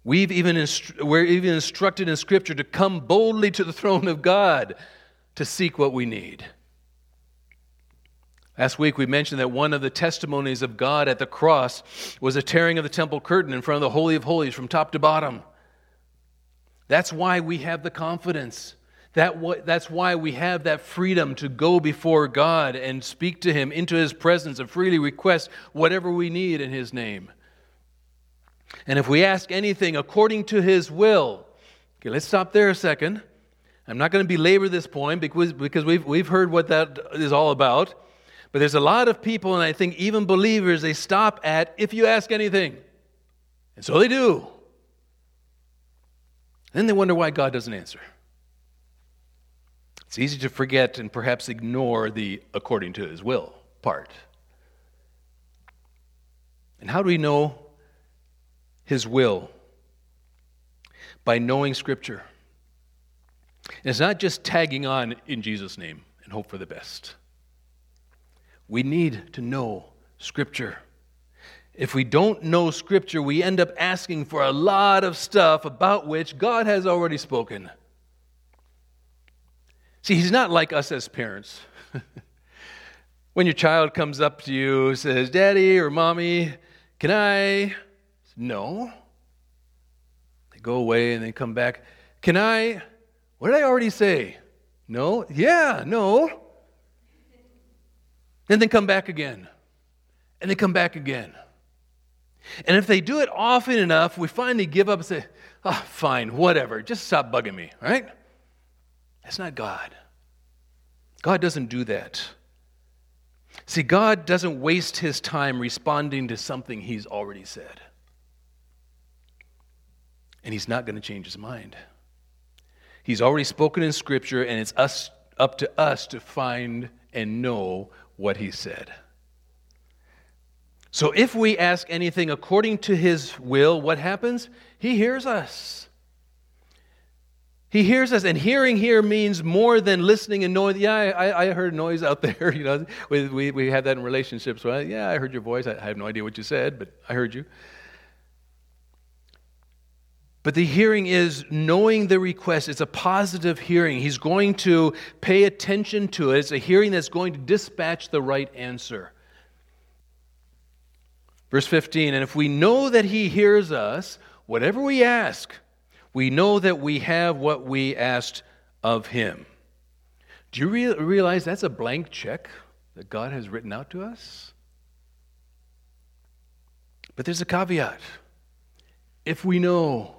We've 0.05 0.31
even 0.31 0.55
instru- 0.55 1.03
we're 1.03 1.25
even 1.25 1.55
instructed 1.55 2.09
in 2.09 2.15
Scripture 2.17 2.55
to 2.55 2.63
come 2.63 3.01
boldly 3.01 3.51
to 3.51 3.65
the 3.65 3.73
throne 3.73 4.07
of 4.07 4.23
God 4.23 4.77
to 5.35 5.45
seek 5.45 5.77
what 5.77 5.93
we 5.93 6.07
need. 6.07 6.45
Last 8.57 8.79
week 8.79 8.97
we 8.97 9.07
mentioned 9.07 9.41
that 9.41 9.51
one 9.51 9.73
of 9.73 9.81
the 9.81 9.91
testimonies 9.91 10.63
of 10.63 10.77
God 10.77 11.09
at 11.09 11.19
the 11.19 11.27
cross 11.27 11.83
was 12.21 12.37
a 12.37 12.43
tearing 12.43 12.79
of 12.79 12.85
the 12.85 12.89
temple 12.89 13.21
curtain 13.21 13.53
in 13.53 13.61
front 13.61 13.77
of 13.77 13.83
the 13.83 13.91
Holy 13.91 14.15
of 14.15 14.23
Holies 14.23 14.55
from 14.55 14.69
top 14.69 14.93
to 14.93 15.01
bottom. 15.01 15.43
That's 16.87 17.13
why 17.13 17.41
we 17.41 17.59
have 17.59 17.83
the 17.83 17.91
confidence 17.91 18.77
that, 19.17 19.65
that's 19.65 19.89
why 19.89 20.15
we 20.15 20.33
have 20.33 20.65
that 20.65 20.83
freedom 20.83 21.35
to 21.37 21.49
go 21.49 21.81
before 21.81 22.29
God 22.29 22.77
and 22.77 23.03
speak 23.03 23.41
to 23.41 23.53
Him 23.53 23.73
into 23.73 23.97
His 23.97 24.13
presence 24.13 24.59
and 24.59 24.69
freely 24.69 24.99
request 24.99 25.49
whatever 25.73 26.13
we 26.13 26.29
need 26.29 26.61
in 26.61 26.71
His 26.71 26.93
name. 26.93 27.31
And 28.87 28.99
if 28.99 29.09
we 29.09 29.25
ask 29.25 29.51
anything 29.51 29.97
according 29.97 30.45
to 30.45 30.61
His 30.61 30.91
will, 30.91 31.47
okay, 31.99 32.11
let's 32.11 32.27
stop 32.27 32.53
there 32.53 32.69
a 32.69 32.75
second. 32.75 33.23
I'm 33.89 33.97
not 33.97 34.11
going 34.11 34.23
to 34.23 34.29
belabor 34.29 34.69
this 34.69 34.87
point 34.87 35.23
because, 35.23 35.55
because 35.55 35.87
we've, 35.87 36.05
we've 36.05 36.29
heard 36.29 36.51
what 36.51 36.69
that 36.69 36.99
is 37.15 37.33
all 37.33 37.53
about. 37.53 37.95
But 38.53 38.59
there's 38.59 38.75
a 38.75 38.81
lot 38.81 39.09
of 39.09 39.23
people, 39.23 39.55
and 39.55 39.63
I 39.63 39.73
think 39.73 39.95
even 39.95 40.27
believers, 40.27 40.83
they 40.83 40.93
stop 40.93 41.41
at 41.43 41.75
if 41.79 41.95
you 41.95 42.05
ask 42.05 42.31
anything. 42.31 42.77
And 43.77 43.85
so 43.85 43.99
they 43.99 44.09
do. 44.09 44.47
Then 46.75 46.87
they 46.87 46.93
wonder 46.93 47.15
why 47.15 47.31
God 47.31 47.55
doesn't 47.55 47.73
answer. 47.73 48.01
It's 50.17 50.33
easy 50.33 50.39
to 50.39 50.49
forget 50.49 50.99
and 50.99 51.13
perhaps 51.13 51.51
ignore 51.51 52.09
the 52.09 52.41
according 52.55 52.95
to 52.95 53.07
his 53.07 53.23
will 53.23 53.53
part. 53.83 54.09
And 56.81 56.91
how 56.91 57.03
do 57.03 57.09
we 57.09 57.19
know 57.19 57.59
his 58.87 59.07
will? 59.07 59.51
By 61.27 61.39
knowing 61.39 61.75
Scripture. 61.75 62.23
And 63.69 63.91
it's 63.91 64.01
not 64.01 64.19
just 64.19 64.43
tagging 64.43 64.87
on 64.87 65.17
in 65.27 65.43
Jesus' 65.43 65.77
name 65.77 66.01
and 66.25 66.33
hope 66.33 66.49
for 66.49 66.57
the 66.57 66.65
best. 66.65 67.15
We 68.69 68.83
need 68.83 69.35
to 69.35 69.43
know 69.43 69.85
Scripture. 70.17 70.79
If 71.75 71.95
we 71.95 72.05
don't 72.05 72.43
know 72.43 72.71
Scripture, 72.71 73.21
we 73.21 73.43
end 73.43 73.61
up 73.61 73.73
asking 73.77 74.25
for 74.25 74.43
a 74.45 74.51
lot 74.51 75.05
of 75.05 75.15
stuff 75.15 75.67
about 75.67 76.07
which 76.07 76.39
God 76.39 76.65
has 76.65 76.87
already 76.87 77.19
spoken. 77.19 77.71
See, 80.07 80.15
he's 80.15 80.31
not 80.31 80.53
like 80.53 80.73
us 80.73 80.93
as 80.93 81.09
parents. 81.09 81.63
when 83.33 83.45
your 83.45 83.55
child 83.55 83.93
comes 83.93 84.21
up 84.21 84.41
to 84.43 84.53
you 84.53 84.95
says, 84.95 85.31
Daddy 85.31 85.81
or 85.81 85.91
Mommy, 85.91 86.55
can 87.01 87.11
I? 87.11 87.75
No. 88.37 88.93
They 90.53 90.61
go 90.61 90.75
away 90.75 91.15
and 91.15 91.25
they 91.25 91.33
come 91.33 91.55
back. 91.55 91.83
Can 92.23 92.37
I? 92.37 92.83
What 93.39 93.49
did 93.49 93.57
I 93.57 93.63
already 93.65 93.91
say? 93.91 94.37
No? 94.87 95.27
Yeah, 95.29 95.83
no. 95.85 96.41
Then 98.47 98.61
they 98.61 98.69
come 98.69 98.87
back 98.87 99.09
again. 99.09 99.49
And 100.41 100.49
they 100.49 100.55
come 100.55 100.73
back 100.73 100.95
again. 100.95 101.35
And 102.65 102.77
if 102.77 102.87
they 102.87 103.01
do 103.01 103.23
it 103.23 103.29
often 103.35 103.77
enough, 103.77 104.17
we 104.17 104.29
finally 104.29 104.67
give 104.67 104.89
up 104.89 105.01
and 105.01 105.07
say, 105.07 105.27
oh, 105.65 105.85
fine, 105.89 106.37
whatever, 106.37 106.81
just 106.81 107.09
stop 107.09 107.33
bugging 107.33 107.57
me, 107.57 107.73
right? 107.83 108.09
That's 109.27 109.41
not 109.41 109.57
God. 109.57 109.93
God 111.23 111.41
doesn't 111.41 111.67
do 111.67 111.83
that. 111.83 112.29
See, 113.67 113.83
God 113.83 114.25
doesn't 114.25 114.61
waste 114.61 114.99
his 114.99 115.21
time 115.21 115.59
responding 115.59 116.29
to 116.29 116.37
something 116.37 116.81
he's 116.81 117.07
already 117.07 117.45
said. 117.45 117.81
And 120.45 120.53
he's 120.53 120.69
not 120.69 120.87
going 120.87 120.95
to 120.95 121.01
change 121.01 121.27
his 121.27 121.37
mind. 121.37 121.77
He's 123.03 123.21
already 123.21 123.43
spoken 123.43 123.83
in 123.83 123.91
Scripture, 123.91 124.45
and 124.45 124.61
it's 124.61 124.73
us, 124.77 125.11
up 125.39 125.59
to 125.59 125.71
us 125.77 126.07
to 126.09 126.21
find 126.21 126.89
and 127.13 127.43
know 127.43 127.91
what 128.15 128.37
he 128.37 128.53
said. 128.53 128.93
So 130.93 131.11
if 131.11 131.35
we 131.35 131.59
ask 131.59 131.89
anything 131.91 132.31
according 132.31 132.79
to 132.79 132.95
his 132.95 133.41
will, 133.41 133.83
what 133.83 133.99
happens? 133.99 134.49
He 134.79 134.97
hears 134.97 135.27
us. 135.27 135.89
He 137.69 137.83
hears 137.83 138.13
us, 138.13 138.25
and 138.25 138.39
hearing 138.39 138.77
here 138.77 139.03
means 139.03 139.43
more 139.43 139.81
than 139.81 140.03
listening 140.03 140.45
and 140.45 140.55
knowing. 140.55 140.77
Yeah, 140.77 140.95
I, 140.95 141.47
I 141.47 141.53
heard 141.53 141.73
a 141.73 141.77
noise 141.77 142.03
out 142.03 142.23
there. 142.23 142.53
You 142.55 142.65
know, 142.65 142.87
we, 143.11 143.29
we, 143.29 143.51
we 143.51 143.71
have 143.71 143.85
that 143.85 143.97
in 143.97 144.03
relationships. 144.03 144.65
Yeah, 144.65 145.11
I 145.11 145.19
heard 145.19 145.33
your 145.33 145.43
voice. 145.43 145.67
I, 145.67 145.73
I 145.73 145.85
have 145.87 145.97
no 145.97 146.07
idea 146.07 146.23
what 146.23 146.39
you 146.39 146.45
said, 146.45 146.79
but 146.79 146.93
I 147.09 147.15
heard 147.15 147.35
you. 147.35 147.45
But 150.47 150.55
the 150.55 150.65
hearing 150.65 151.07
is 151.07 151.45
knowing 151.51 152.07
the 152.07 152.21
request. 152.21 152.69
It's 152.69 152.81
a 152.81 152.87
positive 152.87 153.59
hearing. 153.59 153.99
He's 153.99 154.17
going 154.17 154.55
to 154.55 154.95
pay 155.21 155.43
attention 155.43 156.07
to 156.09 156.31
it. 156.31 156.39
It's 156.39 156.53
a 156.53 156.59
hearing 156.59 156.93
that's 156.93 157.09
going 157.09 157.33
to 157.33 157.39
dispatch 157.41 158.11
the 158.11 158.23
right 158.23 158.49
answer. 158.55 159.13
Verse 161.51 161.67
15, 161.67 162.15
and 162.15 162.23
if 162.23 162.37
we 162.37 162.47
know 162.47 162.91
that 162.91 163.05
he 163.05 163.29
hears 163.29 163.73
us, 163.73 164.21
whatever 164.47 164.81
we 164.81 165.03
ask, 165.03 165.53
we 166.17 166.31
know 166.31 166.59
that 166.59 166.81
we 166.81 167.01
have 167.01 167.37
what 167.37 167.67
we 167.67 167.95
asked 167.95 168.43
of 168.83 169.07
him. 169.09 169.45
Do 170.51 170.63
you 170.63 170.69
re- 170.71 170.95
realize 170.95 171.45
that's 171.45 171.63
a 171.63 171.69
blank 171.69 172.11
check 172.11 172.49
that 172.95 173.11
God 173.11 173.35
has 173.35 173.51
written 173.51 173.71
out 173.71 173.91
to 173.91 174.03
us? 174.03 174.55
But 177.17 177.27
there's 177.27 177.43
a 177.43 177.45
caveat. 177.45 178.01
If 179.27 179.45
we 179.45 179.59
know, 179.59 180.17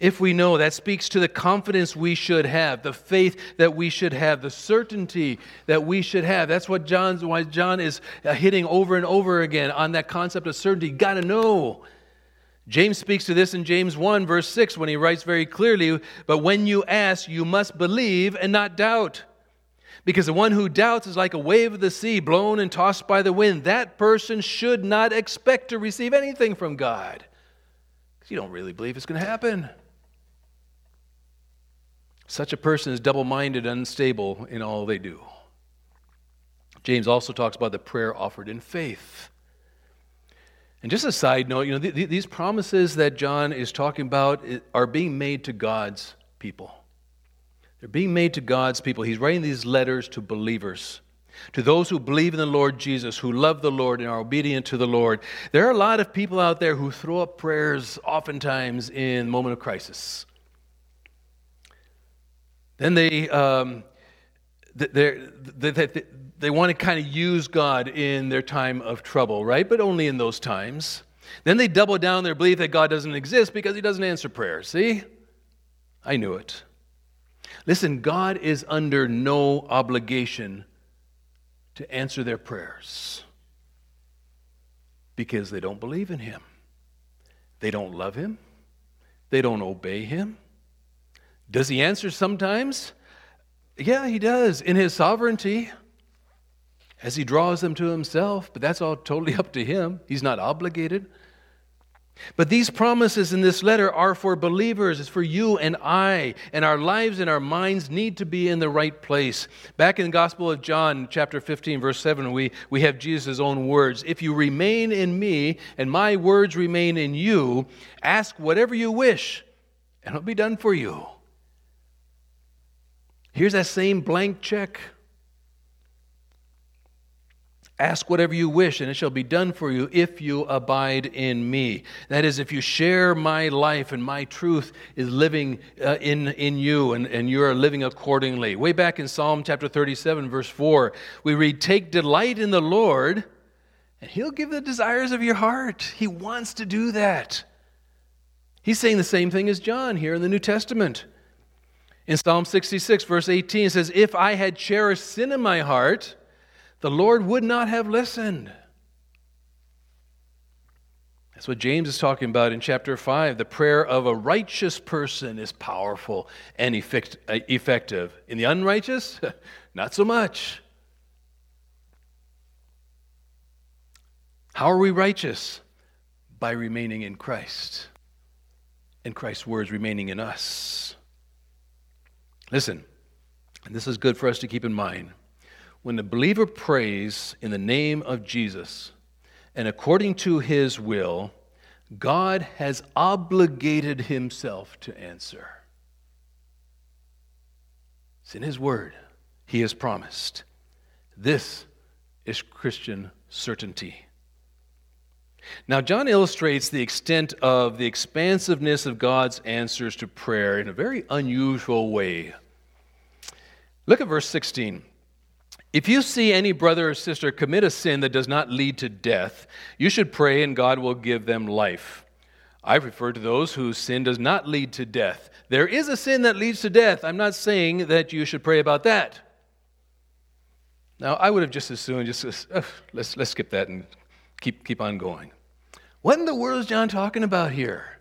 if 0.00 0.20
we 0.20 0.32
know, 0.32 0.56
that 0.56 0.72
speaks 0.72 1.10
to 1.10 1.20
the 1.20 1.28
confidence 1.28 1.94
we 1.94 2.14
should 2.14 2.46
have, 2.46 2.82
the 2.82 2.94
faith 2.94 3.38
that 3.58 3.76
we 3.76 3.90
should 3.90 4.14
have, 4.14 4.40
the 4.40 4.48
certainty 4.48 5.38
that 5.66 5.84
we 5.84 6.00
should 6.00 6.24
have. 6.24 6.48
That's 6.48 6.66
what 6.66 6.86
John's 6.86 7.22
why 7.22 7.42
John 7.42 7.78
is 7.78 8.00
hitting 8.22 8.64
over 8.64 8.96
and 8.96 9.04
over 9.04 9.42
again 9.42 9.70
on 9.70 9.92
that 9.92 10.08
concept 10.08 10.46
of 10.46 10.56
certainty. 10.56 10.88
Got 10.88 11.14
to 11.14 11.20
know. 11.20 11.84
James 12.68 12.98
speaks 12.98 13.24
to 13.24 13.34
this 13.34 13.54
in 13.54 13.64
James 13.64 13.96
1, 13.96 14.26
verse 14.26 14.46
6, 14.48 14.76
when 14.76 14.90
he 14.90 14.96
writes 14.96 15.22
very 15.22 15.46
clearly, 15.46 16.00
But 16.26 16.38
when 16.38 16.66
you 16.66 16.84
ask, 16.84 17.26
you 17.26 17.46
must 17.46 17.78
believe 17.78 18.36
and 18.36 18.52
not 18.52 18.76
doubt. 18.76 19.24
Because 20.04 20.26
the 20.26 20.34
one 20.34 20.52
who 20.52 20.68
doubts 20.68 21.06
is 21.06 21.16
like 21.16 21.34
a 21.34 21.38
wave 21.38 21.74
of 21.74 21.80
the 21.80 21.90
sea, 21.90 22.20
blown 22.20 22.58
and 22.58 22.70
tossed 22.70 23.08
by 23.08 23.22
the 23.22 23.32
wind. 23.32 23.64
That 23.64 23.96
person 23.96 24.42
should 24.42 24.84
not 24.84 25.12
expect 25.12 25.68
to 25.68 25.78
receive 25.78 26.12
anything 26.12 26.54
from 26.54 26.76
God. 26.76 27.24
Because 28.18 28.30
you 28.30 28.36
don't 28.36 28.50
really 28.50 28.72
believe 28.72 28.96
it's 28.96 29.06
going 29.06 29.20
to 29.20 29.26
happen. 29.26 29.70
Such 32.26 32.52
a 32.52 32.58
person 32.58 32.92
is 32.92 33.00
double 33.00 33.24
minded, 33.24 33.64
unstable 33.64 34.46
in 34.50 34.60
all 34.60 34.84
they 34.84 34.98
do. 34.98 35.20
James 36.84 37.08
also 37.08 37.32
talks 37.32 37.56
about 37.56 37.72
the 37.72 37.78
prayer 37.78 38.14
offered 38.14 38.48
in 38.48 38.60
faith. 38.60 39.30
And 40.82 40.90
just 40.90 41.04
a 41.04 41.12
side 41.12 41.48
note, 41.48 41.62
you 41.62 41.72
know, 41.72 41.78
these 41.78 42.26
promises 42.26 42.96
that 42.96 43.16
John 43.16 43.52
is 43.52 43.72
talking 43.72 44.06
about 44.06 44.44
are 44.72 44.86
being 44.86 45.18
made 45.18 45.44
to 45.44 45.52
God's 45.52 46.14
people. 46.38 46.72
They're 47.80 47.88
being 47.88 48.14
made 48.14 48.34
to 48.34 48.40
God's 48.40 48.80
people. 48.80 49.04
He's 49.04 49.18
writing 49.18 49.42
these 49.42 49.64
letters 49.64 50.08
to 50.10 50.20
believers, 50.20 51.00
to 51.52 51.62
those 51.62 51.88
who 51.88 51.98
believe 51.98 52.32
in 52.32 52.38
the 52.38 52.46
Lord 52.46 52.78
Jesus, 52.78 53.18
who 53.18 53.32
love 53.32 53.60
the 53.60 53.70
Lord 53.70 54.00
and 54.00 54.08
are 54.08 54.20
obedient 54.20 54.66
to 54.66 54.76
the 54.76 54.86
Lord. 54.86 55.20
There 55.50 55.66
are 55.66 55.70
a 55.70 55.76
lot 55.76 55.98
of 55.98 56.12
people 56.12 56.38
out 56.38 56.60
there 56.60 56.76
who 56.76 56.90
throw 56.92 57.20
up 57.20 57.38
prayers 57.38 57.98
oftentimes 58.04 58.90
in 58.90 59.28
moment 59.28 59.54
of 59.54 59.58
crisis. 59.58 60.26
Then 62.76 62.94
they, 62.94 63.28
um, 63.28 63.82
they, 64.76 64.86
they, 64.86 65.70
they 65.86 66.02
want 66.50 66.70
to 66.70 66.74
kind 66.74 66.98
of 66.98 67.06
use 67.06 67.48
God 67.48 67.88
in 67.88 68.28
their 68.28 68.42
time 68.42 68.80
of 68.82 69.02
trouble, 69.02 69.44
right? 69.44 69.68
But 69.68 69.80
only 69.80 70.06
in 70.06 70.18
those 70.18 70.38
times. 70.40 71.02
Then 71.44 71.56
they 71.56 71.68
double 71.68 71.98
down 71.98 72.24
their 72.24 72.34
belief 72.34 72.58
that 72.58 72.68
God 72.68 72.90
doesn't 72.90 73.14
exist 73.14 73.52
because 73.52 73.74
he 73.74 73.80
doesn't 73.80 74.04
answer 74.04 74.28
prayers. 74.28 74.68
See? 74.68 75.02
I 76.04 76.16
knew 76.16 76.34
it. 76.34 76.62
Listen, 77.66 78.00
God 78.00 78.38
is 78.38 78.64
under 78.68 79.08
no 79.08 79.66
obligation 79.68 80.64
to 81.74 81.90
answer 81.94 82.24
their 82.24 82.38
prayers 82.38 83.24
because 85.16 85.50
they 85.50 85.60
don't 85.60 85.80
believe 85.80 86.10
in 86.10 86.18
him. 86.18 86.40
They 87.60 87.70
don't 87.70 87.94
love 87.94 88.14
him. 88.14 88.38
They 89.30 89.42
don't 89.42 89.62
obey 89.62 90.04
him. 90.04 90.38
Does 91.50 91.68
he 91.68 91.82
answer 91.82 92.10
sometimes? 92.10 92.92
Yeah, 93.76 94.06
he 94.06 94.18
does 94.18 94.60
in 94.60 94.76
his 94.76 94.94
sovereignty 94.94 95.70
as 97.02 97.16
he 97.16 97.24
draws 97.24 97.60
them 97.60 97.74
to 97.76 97.86
himself, 97.86 98.50
but 98.52 98.62
that's 98.62 98.80
all 98.80 98.96
totally 98.96 99.34
up 99.38 99.52
to 99.52 99.64
him. 99.64 100.00
He's 100.06 100.22
not 100.22 100.38
obligated. 100.38 101.06
But 102.36 102.48
these 102.48 102.70
promises 102.70 103.32
in 103.32 103.40
this 103.40 103.62
letter 103.62 103.92
are 103.92 104.14
for 104.14 104.36
believers. 104.36 105.00
It's 105.00 105.08
for 105.08 105.22
you 105.22 105.58
and 105.58 105.76
I. 105.82 106.34
And 106.52 106.64
our 106.64 106.78
lives 106.78 107.20
and 107.20 107.30
our 107.30 107.40
minds 107.40 107.90
need 107.90 108.16
to 108.18 108.26
be 108.26 108.48
in 108.48 108.58
the 108.58 108.68
right 108.68 109.00
place. 109.00 109.48
Back 109.76 109.98
in 109.98 110.06
the 110.06 110.12
Gospel 110.12 110.50
of 110.50 110.60
John, 110.60 111.08
chapter 111.10 111.40
15, 111.40 111.80
verse 111.80 112.00
7, 112.00 112.32
we, 112.32 112.50
we 112.70 112.80
have 112.82 112.98
Jesus' 112.98 113.40
own 113.40 113.68
words 113.68 114.02
If 114.06 114.20
you 114.22 114.34
remain 114.34 114.92
in 114.92 115.18
me 115.18 115.58
and 115.76 115.90
my 115.90 116.16
words 116.16 116.56
remain 116.56 116.96
in 116.96 117.14
you, 117.14 117.66
ask 118.02 118.36
whatever 118.38 118.74
you 118.74 118.90
wish, 118.90 119.44
and 120.02 120.14
it'll 120.14 120.24
be 120.24 120.34
done 120.34 120.56
for 120.56 120.74
you. 120.74 121.06
Here's 123.32 123.52
that 123.52 123.66
same 123.66 124.00
blank 124.00 124.40
check. 124.40 124.80
Ask 127.80 128.10
whatever 128.10 128.34
you 128.34 128.48
wish, 128.48 128.80
and 128.80 128.90
it 128.90 128.94
shall 128.94 129.10
be 129.10 129.22
done 129.22 129.52
for 129.52 129.70
you 129.70 129.88
if 129.92 130.20
you 130.20 130.42
abide 130.42 131.06
in 131.06 131.48
me. 131.48 131.84
That 132.08 132.24
is, 132.24 132.40
if 132.40 132.50
you 132.50 132.60
share 132.60 133.14
my 133.14 133.48
life 133.48 133.92
and 133.92 134.02
my 134.02 134.24
truth 134.24 134.72
is 134.96 135.08
living 135.08 135.60
uh, 135.80 135.96
in, 136.00 136.28
in 136.28 136.58
you 136.58 136.94
and, 136.94 137.06
and 137.06 137.30
you 137.30 137.40
are 137.44 137.54
living 137.54 137.84
accordingly. 137.84 138.56
Way 138.56 138.72
back 138.72 138.98
in 138.98 139.06
Psalm 139.06 139.44
chapter 139.44 139.68
37, 139.68 140.28
verse 140.28 140.48
4, 140.48 140.92
we 141.22 141.36
read, 141.36 141.60
Take 141.60 141.92
delight 141.92 142.40
in 142.40 142.50
the 142.50 142.60
Lord, 142.60 143.22
and 144.00 144.10
he'll 144.10 144.32
give 144.32 144.50
the 144.50 144.60
desires 144.60 145.12
of 145.12 145.22
your 145.22 145.36
heart. 145.36 145.82
He 145.96 146.08
wants 146.08 146.54
to 146.54 146.66
do 146.66 146.90
that. 146.92 147.44
He's 148.62 148.80
saying 148.80 148.96
the 148.96 149.04
same 149.04 149.30
thing 149.30 149.48
as 149.48 149.60
John 149.60 149.96
here 149.96 150.14
in 150.14 150.22
the 150.22 150.28
New 150.28 150.40
Testament. 150.40 151.04
In 152.08 152.16
Psalm 152.16 152.44
66, 152.44 153.04
verse 153.04 153.28
18, 153.28 153.66
it 153.66 153.70
says, 153.70 153.92
If 153.94 154.16
I 154.16 154.34
had 154.34 154.56
cherished 154.56 155.04
sin 155.04 155.30
in 155.30 155.40
my 155.40 155.60
heart, 155.60 156.16
the 156.80 156.90
Lord 156.90 157.26
would 157.26 157.44
not 157.44 157.68
have 157.68 157.88
listened. 157.88 158.52
That's 161.34 161.46
what 161.46 161.58
James 161.58 161.88
is 161.88 161.98
talking 161.98 162.30
about 162.30 162.52
in 162.52 162.58
chapter 162.58 162.96
5. 162.96 163.38
The 163.38 163.44
prayer 163.44 163.86
of 163.86 164.06
a 164.06 164.14
righteous 164.14 164.80
person 164.80 165.38
is 165.38 165.52
powerful 165.52 166.28
and 166.56 166.74
effect- 166.74 167.16
uh, 167.28 167.38
effective. 167.48 168.12
In 168.26 168.38
the 168.38 168.44
unrighteous, 168.44 169.20
not 169.74 169.94
so 169.94 170.04
much. 170.04 170.60
How 174.52 174.66
are 174.66 174.78
we 174.78 174.90
righteous? 174.90 175.60
By 176.40 176.50
remaining 176.50 177.02
in 177.02 177.14
Christ 177.14 177.86
and 179.04 179.14
Christ's 179.14 179.46
words 179.46 179.70
remaining 179.70 180.08
in 180.08 180.18
us. 180.18 180.96
Listen, 182.50 182.84
and 183.64 183.74
this 183.74 183.86
is 183.86 183.96
good 183.96 184.16
for 184.16 184.28
us 184.28 184.40
to 184.40 184.48
keep 184.48 184.64
in 184.64 184.72
mind. 184.72 185.12
When 185.88 185.96
the 185.96 186.02
believer 186.02 186.44
prays 186.44 187.34
in 187.40 187.50
the 187.50 187.56
name 187.56 188.02
of 188.02 188.22
Jesus 188.22 188.92
and 189.54 189.66
according 189.66 190.16
to 190.16 190.38
his 190.38 190.78
will, 190.78 191.30
God 191.98 192.42
has 192.58 192.82
obligated 192.94 194.02
himself 194.02 194.78
to 194.80 195.00
answer. 195.00 195.48
It's 198.22 198.34
in 198.34 198.42
his 198.42 198.58
word. 198.58 198.92
He 199.46 199.62
has 199.62 199.72
promised. 199.72 200.44
This 201.16 201.64
is 202.26 202.42
Christian 202.42 203.10
certainty. 203.30 204.04
Now, 205.66 205.80
John 205.80 206.06
illustrates 206.06 206.68
the 206.68 206.82
extent 206.82 207.32
of 207.40 207.78
the 207.78 207.86
expansiveness 207.86 208.84
of 208.84 208.98
God's 208.98 209.38
answers 209.46 209.96
to 209.96 210.06
prayer 210.06 210.60
in 210.60 210.68
a 210.68 210.74
very 210.74 211.04
unusual 211.08 211.90
way. 211.90 212.34
Look 213.86 214.02
at 214.02 214.08
verse 214.08 214.28
16. 214.28 214.82
If 215.72 215.88
you 215.88 216.00
see 216.02 216.32
any 216.32 216.52
brother 216.52 216.90
or 216.90 216.94
sister 216.94 217.30
commit 217.30 217.64
a 217.64 217.70
sin 217.70 218.00
that 218.00 218.12
does 218.12 218.26
not 218.26 218.50
lead 218.50 218.78
to 218.78 218.88
death, 218.88 219.46
you 219.76 219.90
should 219.90 220.12
pray 220.12 220.42
and 220.42 220.56
God 220.56 220.78
will 220.78 220.94
give 220.94 221.26
them 221.26 221.46
life. 221.46 222.04
I 222.64 222.76
refer 222.76 223.12
to 223.12 223.20
those 223.20 223.54
whose 223.54 223.78
sin 223.78 224.04
does 224.04 224.18
not 224.18 224.48
lead 224.48 224.72
to 224.74 224.86
death. 224.86 225.30
There 225.48 225.66
is 225.66 225.88
a 225.88 225.96
sin 225.96 226.22
that 226.22 226.36
leads 226.36 226.60
to 226.62 226.70
death. 226.70 227.04
I'm 227.04 227.16
not 227.16 227.34
saying 227.34 227.86
that 227.86 228.12
you 228.12 228.24
should 228.24 228.42
pray 228.42 228.58
about 228.58 228.82
that. 228.84 229.20
Now, 231.00 231.14
I 231.14 231.30
would 231.30 231.42
have 231.42 231.50
just 231.50 231.70
as 231.70 231.80
soon 231.80 232.04
just 232.04 232.24
uh, 232.24 232.62
let's 232.92 233.16
let's 233.16 233.30
skip 233.30 233.50
that 233.50 233.68
and 233.68 233.86
keep 234.40 234.64
keep 234.64 234.80
on 234.80 234.98
going. 234.98 235.30
What 236.02 236.18
in 236.18 236.24
the 236.24 236.34
world 236.34 236.60
is 236.60 236.66
John 236.66 236.88
talking 236.88 237.22
about 237.22 237.52
here? 237.52 237.98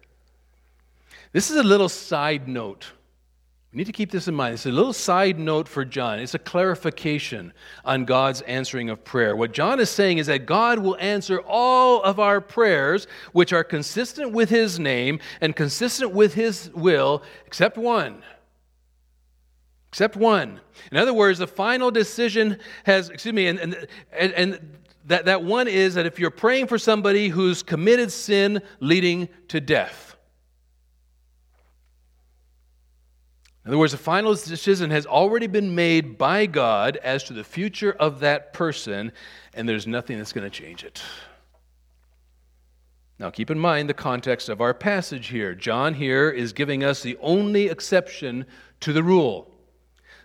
This 1.31 1.51
is 1.51 1.57
a 1.57 1.63
little 1.63 1.89
side 1.89 2.47
note. 2.47 2.91
We 3.77 3.81
need 3.81 3.85
to 3.85 3.93
keep 3.93 4.09
this 4.09 4.27
in 4.27 4.33
mind. 4.33 4.55
It's 4.55 4.65
a 4.65 4.71
little 4.71 4.91
side 4.91 5.37
note 5.37 5.67
for 5.67 5.85
John. 5.85 6.17
It's 6.17 6.33
a 6.33 6.39
clarification 6.39 7.53
on 7.85 8.05
God's 8.05 8.41
answering 8.41 8.89
of 8.89 9.03
prayer. 9.03 9.35
What 9.35 9.51
John 9.51 9.79
is 9.79 9.91
saying 9.91 10.17
is 10.17 10.25
that 10.25 10.47
God 10.47 10.79
will 10.79 10.97
answer 10.97 11.41
all 11.41 12.01
of 12.01 12.19
our 12.19 12.41
prayers, 12.41 13.05
which 13.33 13.53
are 13.53 13.63
consistent 13.63 14.31
with 14.31 14.49
his 14.49 14.79
name 14.79 15.19
and 15.41 15.55
consistent 15.55 16.11
with 16.11 16.33
his 16.33 16.71
will, 16.73 17.21
except 17.45 17.77
one. 17.77 18.23
Except 19.89 20.15
one. 20.15 20.59
In 20.91 20.97
other 20.97 21.13
words, 21.13 21.37
the 21.37 21.45
final 21.45 21.91
decision 21.91 22.57
has, 22.85 23.11
excuse 23.11 23.33
me, 23.35 23.45
and, 23.45 23.59
and, 23.59 23.87
and, 24.11 24.33
and 24.33 24.77
that, 25.05 25.25
that 25.25 25.43
one 25.43 25.67
is 25.67 25.93
that 25.93 26.07
if 26.07 26.17
you're 26.17 26.31
praying 26.31 26.65
for 26.65 26.79
somebody 26.79 27.27
who's 27.27 27.61
committed 27.61 28.11
sin 28.11 28.59
leading 28.79 29.29
to 29.49 29.61
death, 29.61 30.06
In 33.67 33.71
other 33.71 33.79
words, 33.79 33.91
the 33.91 33.97
final 33.97 34.33
decision 34.33 34.91
has 34.91 35.05
already 35.05 35.45
been 35.45 35.75
made 35.75 36.17
by 36.17 36.45
God 36.45 36.95
as 37.03 37.25
to 37.25 37.33
the 37.33 37.43
future 37.43 37.91
of 37.91 38.21
that 38.21 38.53
person, 38.53 39.11
and 39.53 39.67
there's 39.67 39.85
nothing 39.85 40.17
that's 40.17 40.31
going 40.31 40.49
to 40.49 40.57
change 40.57 40.85
it. 40.85 41.01
Now, 43.19 43.29
keep 43.29 43.51
in 43.51 43.59
mind 43.59 43.89
the 43.89 43.93
context 43.93 44.47
of 44.47 44.61
our 44.61 44.73
passage 44.73 45.27
here. 45.27 45.53
John 45.53 45.95
here 45.95 46.29
is 46.29 46.53
giving 46.53 46.81
us 46.81 47.01
the 47.01 47.17
only 47.19 47.67
exception 47.67 48.45
to 48.79 48.93
the 48.93 49.03
rule. 49.03 49.51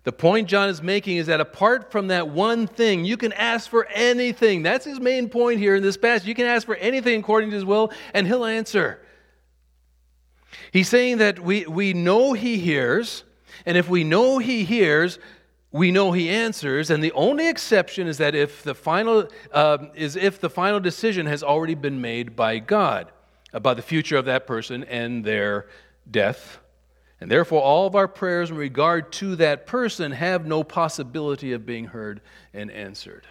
The 0.05 0.12
point 0.12 0.46
John 0.46 0.68
is 0.68 0.81
making 0.81 1.16
is 1.16 1.26
that 1.26 1.40
apart 1.40 1.90
from 1.90 2.07
that 2.07 2.28
one 2.28 2.68
thing, 2.68 3.05
you 3.05 3.16
can 3.16 3.33
ask 3.33 3.68
for 3.68 3.87
anything. 3.87 4.62
That's 4.62 4.85
his 4.85 5.00
main 5.00 5.28
point 5.28 5.59
here 5.59 5.74
in 5.74 5.83
this 5.83 5.96
passage. 5.96 6.28
You 6.28 6.37
can 6.37 6.46
ask 6.46 6.64
for 6.64 6.76
anything 6.76 7.18
according 7.18 7.50
to 7.50 7.57
his 7.57 7.64
will, 7.64 7.92
and 8.14 8.24
he'll 8.24 8.44
answer. 8.44 9.00
He's 10.70 10.88
saying 10.88 11.18
that 11.18 11.40
we, 11.40 11.66
we 11.66 11.92
know 11.92 12.35
he 12.35 12.59
hears, 12.59 13.24
and 13.66 13.77
if 13.77 13.88
we 13.88 14.05
know 14.05 14.38
he 14.38 14.64
hears, 14.64 15.18
we 15.70 15.90
know 15.90 16.12
he 16.12 16.29
answers. 16.29 16.90
And 16.90 17.03
the 17.03 17.12
only 17.12 17.48
exception 17.48 18.07
is 18.07 18.18
that 18.18 18.35
if 18.35 18.62
the 18.62 18.75
final 18.75 19.29
uh, 19.53 19.79
is 19.94 20.16
if 20.16 20.40
the 20.40 20.51
final 20.51 20.81
decision 20.81 21.27
has 21.27 21.42
already 21.42 21.75
been 21.75 22.01
made 22.01 22.37
by 22.37 22.59
God 22.59 23.11
about 23.53 23.77
the 23.77 23.83
future 23.83 24.16
of 24.16 24.25
that 24.27 24.46
person 24.46 24.85
and 24.85 25.25
their 25.25 25.66
death. 26.11 26.59
And 27.20 27.31
therefore, 27.31 27.62
all 27.62 27.87
of 27.87 27.94
our 27.94 28.09
prayers 28.09 28.51
in 28.51 28.57
regard 28.57 29.12
to 29.12 29.37
that 29.37 29.66
person 29.66 30.11
have 30.12 30.44
no 30.44 30.64
possibility 30.64 31.53
of 31.53 31.64
being 31.64 31.87
heard 31.87 32.20
and 32.53 32.70
answered. 32.70 33.27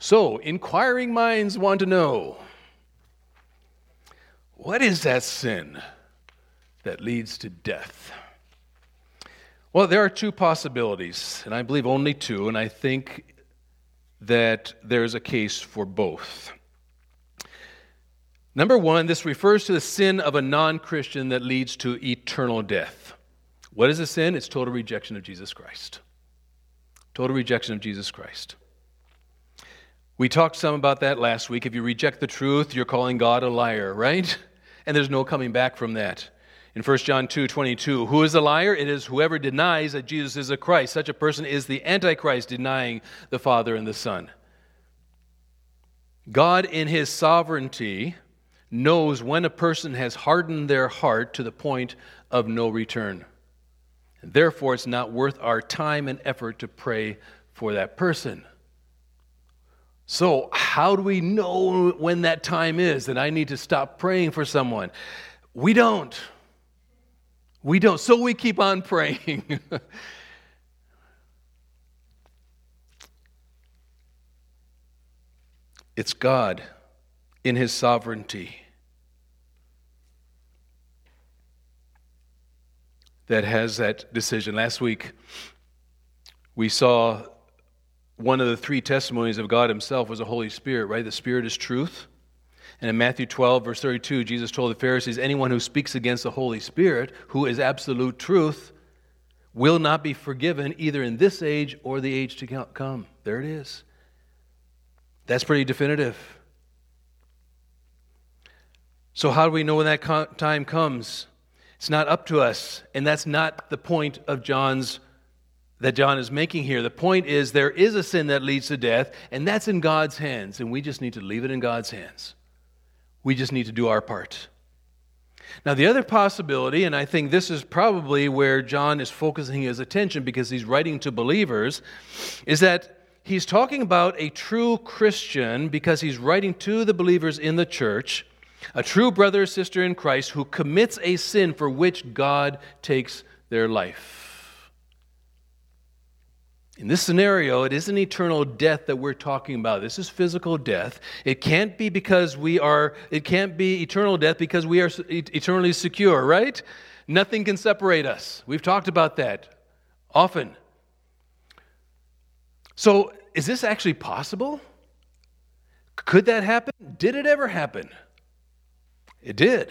So, 0.00 0.38
inquiring 0.38 1.14
minds 1.14 1.56
want 1.56 1.80
to 1.80 1.86
know 1.86 2.38
what 4.54 4.82
is 4.82 5.02
that 5.02 5.22
sin 5.22 5.80
that 6.82 7.00
leads 7.00 7.38
to 7.38 7.50
death? 7.50 8.12
Well, 9.74 9.88
there 9.88 10.04
are 10.04 10.08
two 10.08 10.30
possibilities, 10.30 11.42
and 11.44 11.52
I 11.52 11.62
believe 11.62 11.84
only 11.84 12.14
two, 12.14 12.46
and 12.46 12.56
I 12.56 12.68
think 12.68 13.34
that 14.20 14.72
there's 14.84 15.16
a 15.16 15.20
case 15.20 15.58
for 15.60 15.84
both. 15.84 16.52
Number 18.54 18.78
one, 18.78 19.06
this 19.06 19.24
refers 19.24 19.64
to 19.64 19.72
the 19.72 19.80
sin 19.80 20.20
of 20.20 20.36
a 20.36 20.42
non 20.42 20.78
Christian 20.78 21.30
that 21.30 21.42
leads 21.42 21.74
to 21.78 21.98
eternal 22.06 22.62
death. 22.62 23.14
What 23.72 23.90
is 23.90 23.98
a 23.98 24.06
sin? 24.06 24.36
It's 24.36 24.46
total 24.46 24.72
rejection 24.72 25.16
of 25.16 25.24
Jesus 25.24 25.52
Christ. 25.52 25.98
Total 27.12 27.34
rejection 27.34 27.74
of 27.74 27.80
Jesus 27.80 28.12
Christ. 28.12 28.54
We 30.18 30.28
talked 30.28 30.54
some 30.54 30.76
about 30.76 31.00
that 31.00 31.18
last 31.18 31.50
week. 31.50 31.66
If 31.66 31.74
you 31.74 31.82
reject 31.82 32.20
the 32.20 32.28
truth, 32.28 32.76
you're 32.76 32.84
calling 32.84 33.18
God 33.18 33.42
a 33.42 33.48
liar, 33.48 33.92
right? 33.92 34.38
And 34.86 34.94
there's 34.94 35.08
no 35.08 35.24
coming 35.24 35.50
back 35.50 35.78
from 35.78 35.94
that. 35.94 36.28
In 36.74 36.82
1 36.82 36.98
John 36.98 37.28
2 37.28 37.46
22, 37.46 38.06
who 38.06 38.22
is 38.24 38.34
a 38.34 38.40
liar? 38.40 38.74
It 38.74 38.88
is 38.88 39.04
whoever 39.04 39.38
denies 39.38 39.92
that 39.92 40.06
Jesus 40.06 40.36
is 40.36 40.50
a 40.50 40.56
Christ. 40.56 40.92
Such 40.92 41.08
a 41.08 41.14
person 41.14 41.46
is 41.46 41.66
the 41.66 41.84
Antichrist, 41.84 42.48
denying 42.48 43.00
the 43.30 43.38
Father 43.38 43.76
and 43.76 43.86
the 43.86 43.94
Son. 43.94 44.30
God, 46.30 46.64
in 46.64 46.88
his 46.88 47.10
sovereignty, 47.10 48.16
knows 48.70 49.22
when 49.22 49.44
a 49.44 49.50
person 49.50 49.94
has 49.94 50.16
hardened 50.16 50.68
their 50.68 50.88
heart 50.88 51.34
to 51.34 51.44
the 51.44 51.52
point 51.52 51.94
of 52.30 52.48
no 52.48 52.68
return. 52.68 53.24
Therefore, 54.20 54.74
it's 54.74 54.86
not 54.86 55.12
worth 55.12 55.38
our 55.40 55.60
time 55.60 56.08
and 56.08 56.18
effort 56.24 56.58
to 56.60 56.68
pray 56.68 57.18
for 57.52 57.74
that 57.74 57.96
person. 57.96 58.44
So, 60.06 60.48
how 60.52 60.96
do 60.96 61.02
we 61.02 61.20
know 61.20 61.90
when 61.90 62.22
that 62.22 62.42
time 62.42 62.80
is 62.80 63.06
that 63.06 63.16
I 63.16 63.30
need 63.30 63.48
to 63.48 63.56
stop 63.56 63.98
praying 63.98 64.32
for 64.32 64.44
someone? 64.44 64.90
We 65.54 65.72
don't. 65.72 66.18
We 67.64 67.78
don't. 67.78 67.98
So 67.98 68.20
we 68.20 68.34
keep 68.34 68.60
on 68.60 68.82
praying. 68.82 69.58
it's 75.96 76.12
God 76.12 76.62
in 77.42 77.56
His 77.56 77.72
sovereignty 77.72 78.58
that 83.28 83.44
has 83.44 83.78
that 83.78 84.12
decision. 84.12 84.54
Last 84.54 84.82
week, 84.82 85.12
we 86.54 86.68
saw 86.68 87.22
one 88.16 88.42
of 88.42 88.48
the 88.48 88.58
three 88.58 88.82
testimonies 88.82 89.38
of 89.38 89.48
God 89.48 89.70
Himself 89.70 90.10
was 90.10 90.18
the 90.18 90.26
Holy 90.26 90.50
Spirit, 90.50 90.84
right? 90.84 91.02
The 91.02 91.10
Spirit 91.10 91.46
is 91.46 91.56
truth. 91.56 92.08
And 92.84 92.90
in 92.90 92.98
Matthew 92.98 93.24
12, 93.24 93.64
verse 93.64 93.80
32, 93.80 94.24
Jesus 94.24 94.50
told 94.50 94.70
the 94.70 94.78
Pharisees 94.78 95.16
anyone 95.16 95.50
who 95.50 95.58
speaks 95.58 95.94
against 95.94 96.24
the 96.24 96.30
Holy 96.30 96.60
Spirit, 96.60 97.12
who 97.28 97.46
is 97.46 97.58
absolute 97.58 98.18
truth, 98.18 98.72
will 99.54 99.78
not 99.78 100.04
be 100.04 100.12
forgiven 100.12 100.74
either 100.76 101.02
in 101.02 101.16
this 101.16 101.40
age 101.40 101.78
or 101.82 102.02
the 102.02 102.12
age 102.12 102.36
to 102.36 102.66
come. 102.74 103.06
There 103.22 103.40
it 103.40 103.46
is. 103.46 103.84
That's 105.24 105.44
pretty 105.44 105.64
definitive. 105.64 106.14
So, 109.14 109.30
how 109.30 109.46
do 109.46 109.52
we 109.52 109.64
know 109.64 109.76
when 109.76 109.86
that 109.86 110.36
time 110.36 110.66
comes? 110.66 111.26
It's 111.76 111.88
not 111.88 112.06
up 112.06 112.26
to 112.26 112.42
us, 112.42 112.82
and 112.92 113.06
that's 113.06 113.24
not 113.24 113.70
the 113.70 113.78
point 113.78 114.18
of 114.28 114.42
John's 114.42 115.00
that 115.80 115.92
John 115.92 116.18
is 116.18 116.30
making 116.30 116.64
here. 116.64 116.82
The 116.82 116.90
point 116.90 117.24
is 117.24 117.52
there 117.52 117.70
is 117.70 117.94
a 117.94 118.02
sin 118.02 118.26
that 118.26 118.42
leads 118.42 118.66
to 118.66 118.76
death, 118.76 119.10
and 119.30 119.48
that's 119.48 119.68
in 119.68 119.80
God's 119.80 120.18
hands, 120.18 120.60
and 120.60 120.70
we 120.70 120.82
just 120.82 121.00
need 121.00 121.14
to 121.14 121.22
leave 121.22 121.46
it 121.46 121.50
in 121.50 121.60
God's 121.60 121.90
hands. 121.90 122.34
We 123.24 123.34
just 123.34 123.50
need 123.50 123.66
to 123.66 123.72
do 123.72 123.88
our 123.88 124.00
part. 124.00 124.48
Now, 125.64 125.74
the 125.74 125.86
other 125.86 126.02
possibility, 126.02 126.84
and 126.84 126.94
I 126.94 127.04
think 127.04 127.30
this 127.30 127.50
is 127.50 127.64
probably 127.64 128.28
where 128.28 128.62
John 128.62 129.00
is 129.00 129.10
focusing 129.10 129.62
his 129.62 129.78
attention 129.78 130.22
because 130.22 130.50
he's 130.50 130.64
writing 130.64 130.98
to 131.00 131.10
believers, 131.10 131.82
is 132.46 132.60
that 132.60 133.06
he's 133.22 133.46
talking 133.46 133.82
about 133.82 134.14
a 134.18 134.30
true 134.30 134.78
Christian 134.78 135.68
because 135.68 136.00
he's 136.00 136.18
writing 136.18 136.54
to 136.54 136.84
the 136.84 136.94
believers 136.94 137.38
in 137.38 137.56
the 137.56 137.66
church, 137.66 138.26
a 138.74 138.82
true 138.82 139.10
brother 139.10 139.42
or 139.42 139.46
sister 139.46 139.82
in 139.82 139.94
Christ 139.94 140.30
who 140.30 140.44
commits 140.44 140.98
a 141.02 141.16
sin 141.16 141.54
for 141.54 141.68
which 141.68 142.14
God 142.14 142.58
takes 142.82 143.24
their 143.48 143.68
life. 143.68 144.33
In 146.76 146.88
this 146.88 147.02
scenario, 147.02 147.62
it 147.62 147.72
isn't 147.72 147.96
eternal 147.96 148.44
death 148.44 148.86
that 148.86 148.96
we're 148.96 149.14
talking 149.14 149.60
about. 149.60 149.80
This 149.80 149.98
is 149.98 150.08
physical 150.08 150.58
death. 150.58 150.98
It 151.24 151.40
can't 151.40 151.78
be 151.78 151.88
because 151.88 152.36
we 152.36 152.58
are, 152.58 152.94
it 153.12 153.24
can't 153.24 153.56
be 153.56 153.80
eternal 153.82 154.16
death 154.18 154.38
because 154.38 154.66
we 154.66 154.80
are 154.80 154.90
eternally 155.08 155.72
secure, 155.72 156.26
right? 156.26 156.60
Nothing 157.06 157.44
can 157.44 157.56
separate 157.56 158.06
us. 158.06 158.42
We've 158.46 158.62
talked 158.62 158.88
about 158.88 159.16
that 159.16 159.54
often. 160.12 160.56
So, 162.74 163.12
is 163.34 163.46
this 163.46 163.62
actually 163.62 163.94
possible? 163.94 164.60
Could 165.96 166.26
that 166.26 166.42
happen? 166.42 166.72
Did 166.98 167.14
it 167.14 167.26
ever 167.26 167.46
happen? 167.46 167.88
It 169.22 169.36
did. 169.36 169.70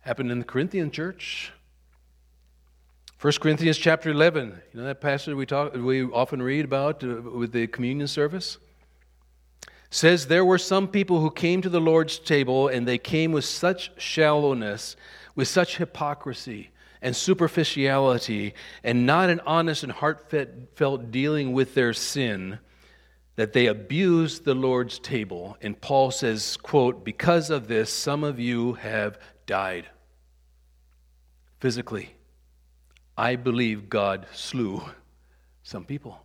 Happened 0.00 0.32
in 0.32 0.40
the 0.40 0.44
Corinthian 0.44 0.90
church. 0.90 1.52
1 3.18 3.32
Corinthians 3.40 3.78
chapter 3.78 4.10
11, 4.10 4.60
you 4.74 4.80
know 4.80 4.84
that 4.86 5.00
passage 5.00 5.34
we, 5.34 5.46
talk, 5.46 5.74
we 5.74 6.02
often 6.02 6.42
read 6.42 6.66
about 6.66 7.02
uh, 7.02 7.22
with 7.22 7.50
the 7.50 7.66
communion 7.66 8.06
service? 8.06 8.58
Says 9.88 10.26
there 10.26 10.44
were 10.44 10.58
some 10.58 10.86
people 10.86 11.20
who 11.20 11.30
came 11.30 11.62
to 11.62 11.70
the 11.70 11.80
Lord's 11.80 12.18
table 12.18 12.68
and 12.68 12.86
they 12.86 12.98
came 12.98 13.32
with 13.32 13.46
such 13.46 13.90
shallowness, 13.96 14.96
with 15.34 15.48
such 15.48 15.78
hypocrisy 15.78 16.68
and 17.00 17.16
superficiality, 17.16 18.52
and 18.84 19.06
not 19.06 19.30
an 19.30 19.40
honest 19.46 19.82
and 19.82 19.92
heartfelt 19.92 21.10
dealing 21.10 21.54
with 21.54 21.74
their 21.74 21.94
sin 21.94 22.58
that 23.36 23.54
they 23.54 23.64
abused 23.64 24.44
the 24.44 24.54
Lord's 24.54 24.98
table. 24.98 25.56
And 25.62 25.80
Paul 25.80 26.10
says, 26.10 26.58
quote, 26.58 27.02
because 27.02 27.48
of 27.48 27.66
this, 27.66 27.90
some 27.90 28.24
of 28.24 28.38
you 28.38 28.74
have 28.74 29.18
died 29.46 29.86
physically 31.60 32.15
I 33.16 33.36
believe 33.36 33.88
God 33.88 34.26
slew 34.32 34.82
some 35.62 35.84
people. 35.84 36.20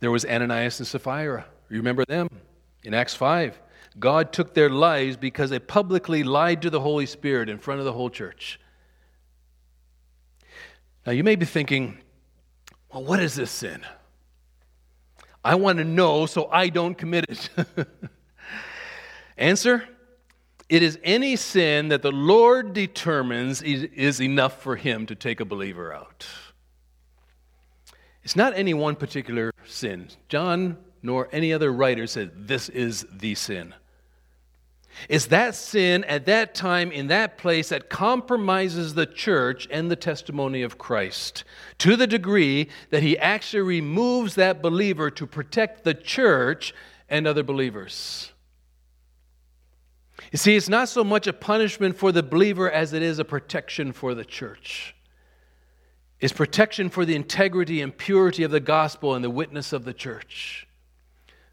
There 0.00 0.10
was 0.10 0.24
Ananias 0.24 0.78
and 0.78 0.86
Sapphira. 0.86 1.46
You 1.68 1.76
remember 1.78 2.04
them 2.04 2.28
in 2.84 2.94
Acts 2.94 3.14
5. 3.14 3.58
God 3.98 4.32
took 4.32 4.54
their 4.54 4.70
lives 4.70 5.16
because 5.16 5.50
they 5.50 5.58
publicly 5.58 6.22
lied 6.22 6.62
to 6.62 6.70
the 6.70 6.80
Holy 6.80 7.06
Spirit 7.06 7.48
in 7.48 7.58
front 7.58 7.80
of 7.80 7.84
the 7.84 7.92
whole 7.92 8.10
church. 8.10 8.58
Now, 11.06 11.12
you 11.12 11.24
may 11.24 11.36
be 11.36 11.46
thinking, 11.46 11.98
well, 12.92 13.04
what 13.04 13.20
is 13.20 13.34
this 13.34 13.50
sin? 13.50 13.84
I 15.44 15.56
want 15.56 15.78
to 15.78 15.84
know 15.84 16.26
so 16.26 16.48
I 16.50 16.68
don't 16.68 16.94
commit 16.94 17.26
it. 17.28 17.50
Answer 19.36 19.88
It 20.72 20.82
is 20.82 20.98
any 21.04 21.36
sin 21.36 21.88
that 21.88 22.00
the 22.00 22.10
Lord 22.10 22.72
determines 22.72 23.60
is 23.60 24.22
enough 24.22 24.62
for 24.62 24.76
him 24.76 25.04
to 25.04 25.14
take 25.14 25.38
a 25.38 25.44
believer 25.44 25.92
out. 25.92 26.26
It's 28.24 28.36
not 28.36 28.56
any 28.56 28.72
one 28.72 28.96
particular 28.96 29.52
sin. 29.66 30.08
John 30.30 30.78
nor 31.02 31.28
any 31.30 31.52
other 31.52 31.70
writer 31.70 32.06
said 32.06 32.48
this 32.48 32.70
is 32.70 33.04
the 33.12 33.34
sin. 33.34 33.74
It's 35.10 35.26
that 35.26 35.54
sin 35.54 36.04
at 36.04 36.24
that 36.24 36.54
time 36.54 36.90
in 36.90 37.08
that 37.08 37.36
place 37.36 37.68
that 37.68 37.90
compromises 37.90 38.94
the 38.94 39.04
church 39.04 39.68
and 39.70 39.90
the 39.90 39.96
testimony 39.96 40.62
of 40.62 40.78
Christ 40.78 41.44
to 41.80 41.96
the 41.96 42.06
degree 42.06 42.70
that 42.88 43.02
he 43.02 43.18
actually 43.18 43.60
removes 43.60 44.36
that 44.36 44.62
believer 44.62 45.10
to 45.10 45.26
protect 45.26 45.84
the 45.84 45.92
church 45.92 46.72
and 47.10 47.26
other 47.26 47.42
believers. 47.42 48.32
You 50.30 50.38
see, 50.38 50.56
it's 50.56 50.68
not 50.68 50.88
so 50.88 51.02
much 51.02 51.26
a 51.26 51.32
punishment 51.32 51.96
for 51.96 52.12
the 52.12 52.22
believer 52.22 52.70
as 52.70 52.92
it 52.92 53.02
is 53.02 53.18
a 53.18 53.24
protection 53.24 53.92
for 53.92 54.14
the 54.14 54.24
church. 54.24 54.94
It's 56.20 56.32
protection 56.32 56.88
for 56.88 57.04
the 57.04 57.16
integrity 57.16 57.80
and 57.80 57.96
purity 57.96 58.44
of 58.44 58.50
the 58.50 58.60
gospel 58.60 59.14
and 59.14 59.24
the 59.24 59.30
witness 59.30 59.72
of 59.72 59.84
the 59.84 59.92
church. 59.92 60.68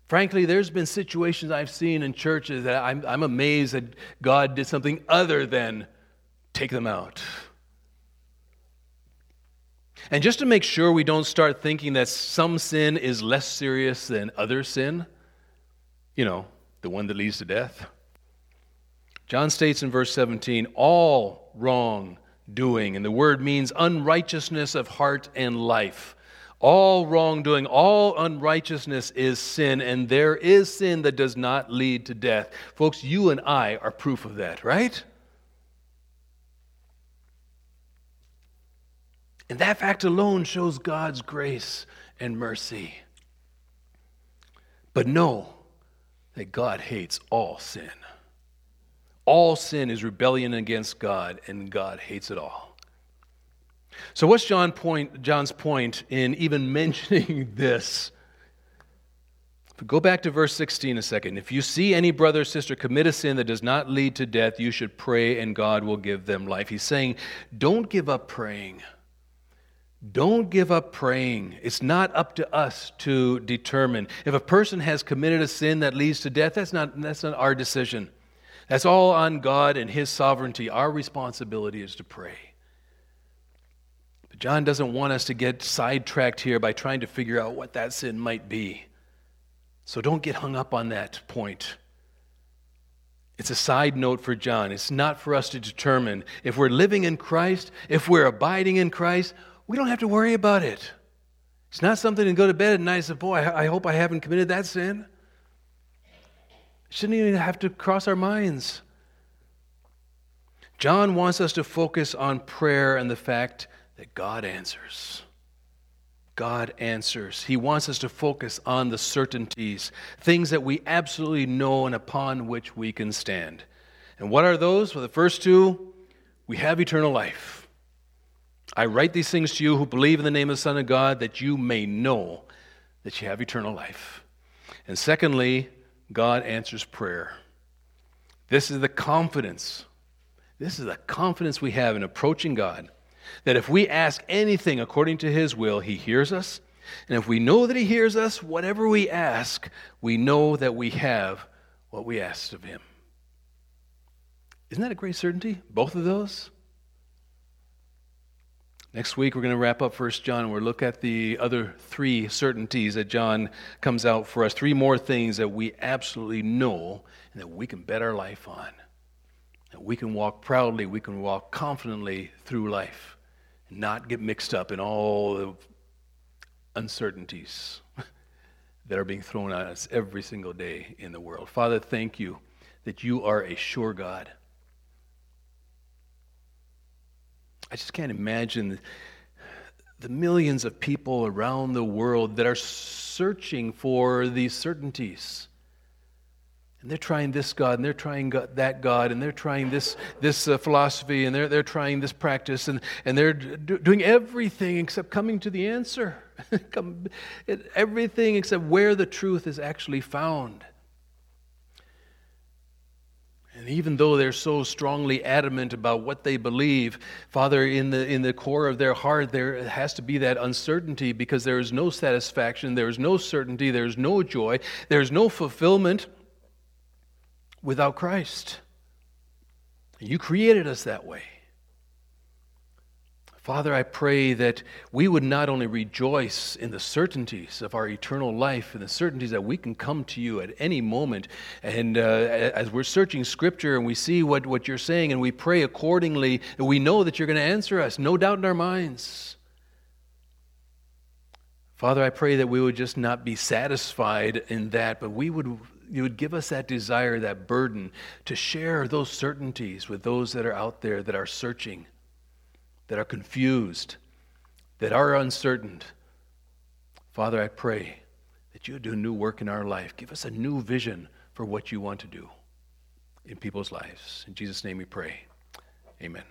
Frankly, 0.08 0.46
there's 0.46 0.70
been 0.70 0.86
situations 0.86 1.52
I've 1.52 1.70
seen 1.70 2.04
in 2.04 2.14
churches 2.14 2.64
that 2.66 2.84
I'm, 2.84 3.04
I'm 3.08 3.24
amazed 3.24 3.74
that 3.74 3.96
God 4.22 4.56
did 4.56 4.68
something 4.68 5.04
other 5.08 5.46
than 5.46 5.88
take 6.54 6.72
them 6.72 6.88
out. 6.88 7.22
And 10.12 10.24
just 10.24 10.40
to 10.40 10.46
make 10.46 10.64
sure 10.64 10.92
we 10.92 11.04
don't 11.04 11.26
start 11.26 11.62
thinking 11.62 11.94
that 11.94 12.08
some 12.08 12.58
sin 12.58 12.98
is 12.98 13.22
less 13.22 13.46
serious 13.46 14.08
than 14.08 14.32
other 14.38 14.64
sin, 14.64 15.06
you 16.16 16.26
know, 16.26 16.46
the 16.82 16.90
one 16.90 17.08
that 17.08 17.18
leads 17.18 17.38
to 17.40 17.46
death. 17.46 17.86
John 19.30 19.52
states 19.52 19.84
in 19.84 19.92
verse 19.92 20.12
17, 20.12 20.68
all 20.74 21.52
wrong 21.54 22.18
doing, 22.52 22.96
and 22.96 23.06
the 23.06 23.12
word 23.12 23.42
means 23.42 23.72
unrighteousness 23.76 24.74
of 24.74 24.88
heart 24.88 25.30
and 25.36 25.56
life. 25.56 26.16
All 26.60 27.06
wrongdoing, 27.06 27.68
all 27.68 28.18
unrighteousness 28.18 29.12
is 29.12 29.38
sin, 29.38 29.82
and 29.82 30.10
there 30.10 30.36
is 30.36 30.74
sin 30.74 31.04
that 31.04 31.16
does 31.16 31.38
not 31.38 31.72
lead 31.72 32.08
to 32.08 32.16
death. 32.16 32.50
Folks, 32.76 33.04
you 33.04 33.30
and 33.30 33.40
I 33.46 33.78
are 33.78 33.92
proof 33.92 34.26
of 34.26 34.36
that, 34.38 34.64
right? 34.64 35.02
And 39.48 39.60
that 39.60 39.78
fact 39.78 40.04
alone 40.04 40.44
shows 40.44 40.80
God's 40.80 41.22
grace 41.22 41.86
and 42.20 42.38
mercy. 42.38 42.96
But 44.94 45.08
know 45.08 45.54
that 46.34 46.52
God 46.52 46.82
hates 46.82 47.20
all 47.30 47.60
sin. 47.60 47.92
All 49.30 49.56
sin 49.56 49.92
is 49.92 50.04
rebellion 50.04 50.56
against 50.56 50.98
God, 50.98 51.40
and 51.46 51.70
God 51.70 52.00
hates 52.00 52.32
it 52.32 52.40
all. 52.40 52.76
So, 54.16 54.26
what's 54.26 54.44
John 54.44 54.72
point, 54.72 55.22
John's 55.22 55.52
point 55.52 56.02
in 56.10 56.34
even 56.34 56.74
mentioning 56.74 57.52
this? 57.54 58.10
Go 59.86 60.00
back 60.00 60.24
to 60.24 60.32
verse 60.32 60.54
16 60.54 60.98
a 60.98 61.04
second, 61.04 61.38
if 61.38 61.52
you 61.52 61.62
see 61.62 61.94
any 61.94 62.10
brother 62.10 62.42
or 62.42 62.44
sister 62.44 62.76
commit 62.76 63.06
a 63.06 63.14
sin 63.14 63.38
that 63.38 63.44
does 63.44 63.62
not 63.62 63.88
lead 63.88 64.16
to 64.16 64.26
death, 64.26 64.60
you 64.60 64.72
should 64.72 64.98
pray 64.98 65.40
and 65.40 65.56
God 65.56 65.84
will 65.84 65.98
give 65.98 66.26
them 66.26 66.48
life. 66.48 66.70
He's 66.70 66.82
saying, 66.82 67.16
don't 67.56 67.88
give 67.88 68.10
up 68.10 68.28
praying. 68.28 68.82
Don't 70.12 70.50
give 70.50 70.72
up 70.72 70.92
praying. 70.92 71.56
It's 71.62 71.84
not 71.84 72.16
up 72.16 72.34
to 72.38 72.52
us 72.52 72.94
to 73.00 73.42
determine. 73.42 74.08
If 74.26 74.34
a 74.34 74.40
person 74.40 74.80
has 74.80 75.04
committed 75.04 75.40
a 75.40 75.48
sin 75.48 75.82
that 75.82 75.94
leads 75.94 76.22
to 76.22 76.32
death, 76.32 76.56
that's 76.56 76.74
not, 76.74 77.00
that's 77.00 77.22
not 77.22 77.36
our 77.36 77.54
decision. 77.54 78.10
That's 78.70 78.86
all 78.86 79.12
on 79.12 79.40
God 79.40 79.78
and 79.78 79.90
His 79.90 80.10
sovereignty. 80.10 80.70
Our 80.70 80.90
responsibility 80.90 81.82
is 81.82 81.96
to 81.96 82.04
pray. 82.04 82.38
But 84.30 84.40
John 84.40 84.64
doesn't 84.64 84.94
want 84.94 85.12
us 85.12 85.26
to 85.26 85.34
get 85.34 85.64
sidetracked 85.64 86.40
here 86.40 86.60
by 86.60 86.72
trying 86.72 87.00
to 87.02 87.08
figure 87.08 87.42
out 87.42 87.56
what 87.56 87.74
that 87.74 87.94
sin 87.94 88.20
might 88.20 88.48
be. 88.48 88.86
So 89.86 90.02
don't 90.02 90.22
get 90.22 90.36
hung 90.36 90.56
up 90.56 90.74
on 90.76 90.90
that 90.90 91.20
point. 91.28 91.78
It's 93.40 93.50
a 93.50 93.56
side 93.56 93.98
note 93.98 94.22
for 94.22 94.36
John. 94.36 94.72
It's 94.72 94.92
not 94.92 95.20
for 95.20 95.34
us 95.34 95.50
to 95.50 95.60
determine. 95.60 96.24
If 96.44 96.56
we're 96.56 96.70
living 96.70 97.06
in 97.06 97.18
Christ, 97.18 97.72
if 97.88 98.08
we're 98.08 98.26
abiding 98.26 98.76
in 98.76 98.92
Christ, 98.92 99.34
we 99.66 99.78
don't 99.78 99.88
have 99.88 100.00
to 100.00 100.08
worry 100.08 100.36
about 100.36 100.62
it. 100.62 100.92
It's 101.70 101.82
not 101.82 101.98
something 101.98 102.26
to 102.26 102.34
go 102.34 102.46
to 102.46 102.54
bed 102.54 102.74
at 102.74 102.82
night 102.82 102.96
and 102.96 103.06
say, 103.06 103.14
Boy, 103.14 103.38
I 103.38 103.66
hope 103.66 103.88
I 103.88 103.94
haven't 103.94 104.20
committed 104.20 104.50
that 104.50 104.68
sin. 104.68 105.08
Shouldn't 106.90 107.20
even 107.20 107.36
have 107.36 107.60
to 107.60 107.70
cross 107.70 108.08
our 108.08 108.16
minds. 108.16 108.82
John 110.78 111.14
wants 111.16 111.42
us 111.42 111.54
to 111.54 111.64
focus 111.64 112.16
on 112.16 112.40
prayer 112.40 112.98
and 112.98 113.12
the 113.12 113.16
fact 113.16 113.68
that 113.98 114.14
God 114.16 114.46
answers. 114.46 115.24
God 116.36 116.74
answers. 116.78 117.44
He 117.44 117.58
wants 117.58 117.90
us 117.90 118.00
to 118.00 118.08
focus 118.08 118.62
on 118.66 118.88
the 118.88 118.98
certainties, 118.98 119.92
things 120.22 120.52
that 120.52 120.64
we 120.64 120.82
absolutely 120.88 121.46
know 121.46 121.86
and 121.86 121.94
upon 121.94 122.48
which 122.48 122.78
we 122.78 122.94
can 122.94 123.12
stand. 123.12 123.66
And 124.18 124.30
what 124.30 124.46
are 124.46 124.56
those? 124.56 124.96
Well, 124.96 125.02
the 125.02 125.10
first 125.10 125.44
two, 125.44 125.94
we 126.48 126.56
have 126.56 126.80
eternal 126.80 127.12
life. 127.12 127.68
I 128.76 128.86
write 128.86 129.12
these 129.12 129.30
things 129.30 129.56
to 129.56 129.66
you 129.66 129.76
who 129.76 129.86
believe 129.86 130.20
in 130.20 130.26
the 130.26 130.32
name 130.32 130.50
of 130.50 130.56
the 130.56 130.62
Son 130.62 130.78
of 130.78 130.86
God 130.86 131.20
that 131.20 131.42
you 131.42 131.58
may 131.58 131.86
know 131.86 132.44
that 133.04 133.22
you 133.22 133.28
have 133.28 133.42
eternal 133.42 133.74
life. 133.74 134.24
And 134.88 134.98
secondly, 134.98 135.70
God 136.12 136.44
answers 136.44 136.84
prayer. 136.84 137.34
This 138.50 138.72
is 138.72 138.80
the 138.80 138.90
confidence. 138.90 139.86
This 140.58 140.80
is 140.80 140.86
the 140.86 140.96
confidence 140.96 141.62
we 141.62 141.72
have 141.72 141.96
in 141.96 142.04
approaching 142.04 142.56
God 142.56 142.90
that 143.44 143.56
if 143.56 143.70
we 143.70 143.88
ask 143.88 144.24
anything 144.28 144.80
according 144.80 145.20
to 145.20 145.32
his 145.32 145.56
will, 145.56 145.80
he 145.80 145.96
hears 145.96 146.34
us. 146.34 146.62
And 147.08 147.18
if 147.18 147.28
we 147.28 147.40
know 147.40 147.68
that 147.68 147.76
he 147.76 147.86
hears 147.86 148.16
us, 148.16 148.42
whatever 148.42 148.88
we 148.88 149.10
ask, 149.10 149.70
we 150.02 150.18
know 150.18 150.56
that 150.56 150.76
we 150.76 150.90
have 150.92 151.46
what 151.90 152.06
we 152.06 152.20
asked 152.20 152.54
of 152.54 152.64
him. 152.64 152.82
Isn't 154.72 154.82
that 154.82 154.92
a 154.92 154.96
great 154.96 155.16
certainty? 155.16 155.62
Both 155.70 155.96
of 155.96 156.04
those? 156.04 156.50
Next 158.92 159.18
week, 159.18 159.36
we're 159.36 159.44
going 159.44 159.54
to 159.54 159.58
wrap 159.58 159.84
up 159.84 159.94
First 159.94 160.24
John 160.24 160.46
and 160.46 160.52
we'll 160.52 160.64
look 160.64 160.82
at 160.82 161.00
the 161.00 161.38
other 161.40 161.76
three 161.78 162.28
certainties 162.28 162.96
that 162.96 163.08
John 163.08 163.52
comes 163.82 164.04
out 164.04 164.26
for 164.26 164.44
us. 164.44 164.56
Three 164.56 164.74
more 164.74 164.98
things 164.98 165.38
that 165.38 165.50
we 165.50 165.74
absolutely 165.80 166.42
know 166.42 167.04
and 167.32 167.42
that 167.42 167.48
we 167.48 167.68
can 167.68 167.84
bet 167.84 168.02
our 168.02 168.16
life 168.16 168.48
on. 168.48 168.70
That 169.74 169.84
we 169.84 169.96
can 169.96 170.16
walk 170.16 170.42
proudly, 170.42 170.88
we 170.88 171.02
can 171.02 171.22
walk 171.22 171.52
confidently 171.52 172.32
through 172.46 172.72
life 172.72 173.16
and 173.70 173.80
not 173.80 174.08
get 174.08 174.22
mixed 174.22 174.56
up 174.56 174.72
in 174.72 174.80
all 174.80 175.36
the 175.36 175.54
uncertainties 176.76 177.82
that 178.88 178.98
are 178.98 179.06
being 179.06 179.22
thrown 179.22 179.52
at 179.52 179.68
us 179.68 179.88
every 179.92 180.24
single 180.24 180.54
day 180.54 180.96
in 180.98 181.12
the 181.12 181.22
world. 181.22 181.48
Father, 181.48 181.78
thank 181.78 182.20
you 182.20 182.40
that 182.86 183.04
you 183.04 183.24
are 183.24 183.44
a 183.44 183.54
sure 183.54 183.94
God. 183.94 184.32
I 187.72 187.76
just 187.76 187.94
can't 187.94 188.12
imagine 188.12 188.80
the 190.00 190.10
millions 190.10 190.66
of 190.66 190.80
people 190.80 191.26
around 191.26 191.74
the 191.74 191.84
world 191.84 192.38
that 192.38 192.46
are 192.46 192.56
searching 192.56 193.74
for 193.74 194.28
these 194.28 194.54
certainties. 194.54 195.48
And 196.82 196.90
they're 196.90 196.98
trying 196.98 197.32
this 197.32 197.52
God, 197.52 197.78
and 197.78 197.84
they're 197.84 197.94
trying 197.94 198.30
God, 198.30 198.56
that 198.56 198.82
God, 198.82 199.12
and 199.12 199.22
they're 199.22 199.34
trying 199.34 199.70
this, 199.70 199.98
this 200.22 200.48
uh, 200.48 200.58
philosophy, 200.58 201.26
and 201.26 201.36
they're, 201.36 201.50
they're 201.50 201.62
trying 201.62 202.00
this 202.00 202.14
practice, 202.14 202.70
and, 202.70 202.80
and 203.04 203.18
they're 203.18 203.34
do, 203.34 203.78
doing 203.78 204.02
everything 204.02 204.78
except 204.78 205.10
coming 205.10 205.40
to 205.40 205.50
the 205.50 205.68
answer. 205.68 206.16
come 206.72 207.08
everything 207.76 208.38
except 208.38 208.64
where 208.64 208.96
the 208.96 209.06
truth 209.06 209.46
is 209.46 209.60
actually 209.60 210.00
found. 210.00 210.64
And 213.60 213.68
even 213.68 213.98
though 213.98 214.16
they're 214.16 214.32
so 214.32 214.64
strongly 214.64 215.22
adamant 215.22 215.74
about 215.74 216.04
what 216.04 216.24
they 216.24 216.38
believe, 216.38 216.98
Father, 217.28 217.66
in 217.66 217.90
the, 217.90 218.08
in 218.08 218.22
the 218.22 218.32
core 218.32 218.68
of 218.68 218.78
their 218.78 218.94
heart, 218.94 219.34
there 219.34 219.68
has 219.68 219.94
to 219.96 220.02
be 220.02 220.20
that 220.20 220.38
uncertainty 220.38 221.12
because 221.12 221.44
there 221.44 221.60
is 221.60 221.74
no 221.74 221.90
satisfaction, 221.90 222.76
there 222.76 222.88
is 222.88 222.98
no 222.98 223.18
certainty, 223.18 223.70
there 223.70 223.84
is 223.84 223.98
no 223.98 224.24
joy, 224.24 224.60
there 224.88 225.02
is 225.02 225.12
no 225.12 225.28
fulfillment 225.28 226.08
without 227.62 227.98
Christ. 227.98 228.62
You 230.00 230.18
created 230.18 230.66
us 230.66 230.86
that 230.86 231.06
way. 231.06 231.24
Father, 233.42 233.74
I 233.74 233.84
pray 233.84 234.34
that 234.34 234.64
we 234.92 235.08
would 235.08 235.24
not 235.24 235.48
only 235.48 235.66
rejoice 235.66 236.56
in 236.56 236.72
the 236.72 236.80
certainties 236.80 237.62
of 237.62 237.74
our 237.74 237.88
eternal 237.88 238.36
life 238.36 238.74
and 238.74 238.84
the 238.84 238.88
certainties 238.88 239.32
that 239.32 239.44
we 239.44 239.56
can 239.56 239.76
come 239.76 240.04
to 240.06 240.22
you 240.22 240.42
at 240.42 240.54
any 240.60 240.82
moment. 240.82 241.28
And 241.64 241.98
uh, 241.98 242.02
as 242.02 242.70
we're 242.70 242.84
searching 242.84 243.24
Scripture 243.24 243.78
and 243.78 243.86
we 243.86 243.96
see 243.96 244.24
what, 244.24 244.46
what 244.46 244.68
you're 244.68 244.78
saying 244.78 245.12
and 245.12 245.22
we 245.22 245.32
pray 245.32 245.64
accordingly, 245.64 246.42
we 246.58 246.80
know 246.80 247.04
that 247.04 247.18
you're 247.18 247.28
going 247.28 247.38
to 247.38 247.42
answer 247.42 247.80
us, 247.80 247.98
no 247.98 248.18
doubt 248.18 248.40
in 248.40 248.46
our 248.46 248.54
minds. 248.54 249.38
Father, 251.76 252.04
I 252.04 252.10
pray 252.10 252.36
that 252.36 252.48
we 252.48 252.60
would 252.60 252.76
just 252.76 252.98
not 252.98 253.24
be 253.24 253.38
satisfied 253.38 254.44
in 254.50 254.72
that, 254.72 255.00
but 255.00 255.12
we 255.12 255.30
would 255.30 255.58
you 255.92 256.04
would 256.04 256.18
give 256.18 256.34
us 256.34 256.50
that 256.50 256.68
desire, 256.68 257.20
that 257.20 257.48
burden 257.48 257.92
to 258.26 258.36
share 258.36 258.88
those 258.88 259.10
certainties 259.10 259.90
with 259.90 260.04
those 260.04 260.34
that 260.34 260.46
are 260.46 260.54
out 260.54 260.82
there 260.82 261.02
that 261.02 261.16
are 261.16 261.26
searching, 261.26 261.88
that 262.90 263.00
are 263.00 263.06
confused, 263.06 263.96
that 264.80 264.92
are 264.92 265.16
uncertain. 265.16 265.82
Father, 267.12 267.42
I 267.42 267.48
pray 267.48 268.02
that 268.52 268.68
you 268.68 268.78
do 268.80 268.96
new 268.96 269.14
work 269.14 269.42
in 269.42 269.48
our 269.48 269.64
life. 269.64 269.96
Give 269.96 270.12
us 270.12 270.26
a 270.26 270.32
new 270.32 270.62
vision 270.62 271.08
for 271.34 271.46
what 271.46 271.72
you 271.72 271.80
want 271.80 272.02
to 272.02 272.08
do 272.08 272.30
in 273.26 273.38
people's 273.38 273.72
lives. 273.72 274.26
In 274.28 274.34
Jesus' 274.34 274.64
name 274.64 274.78
we 274.78 274.86
pray. 274.86 275.22
Amen. 276.02 276.24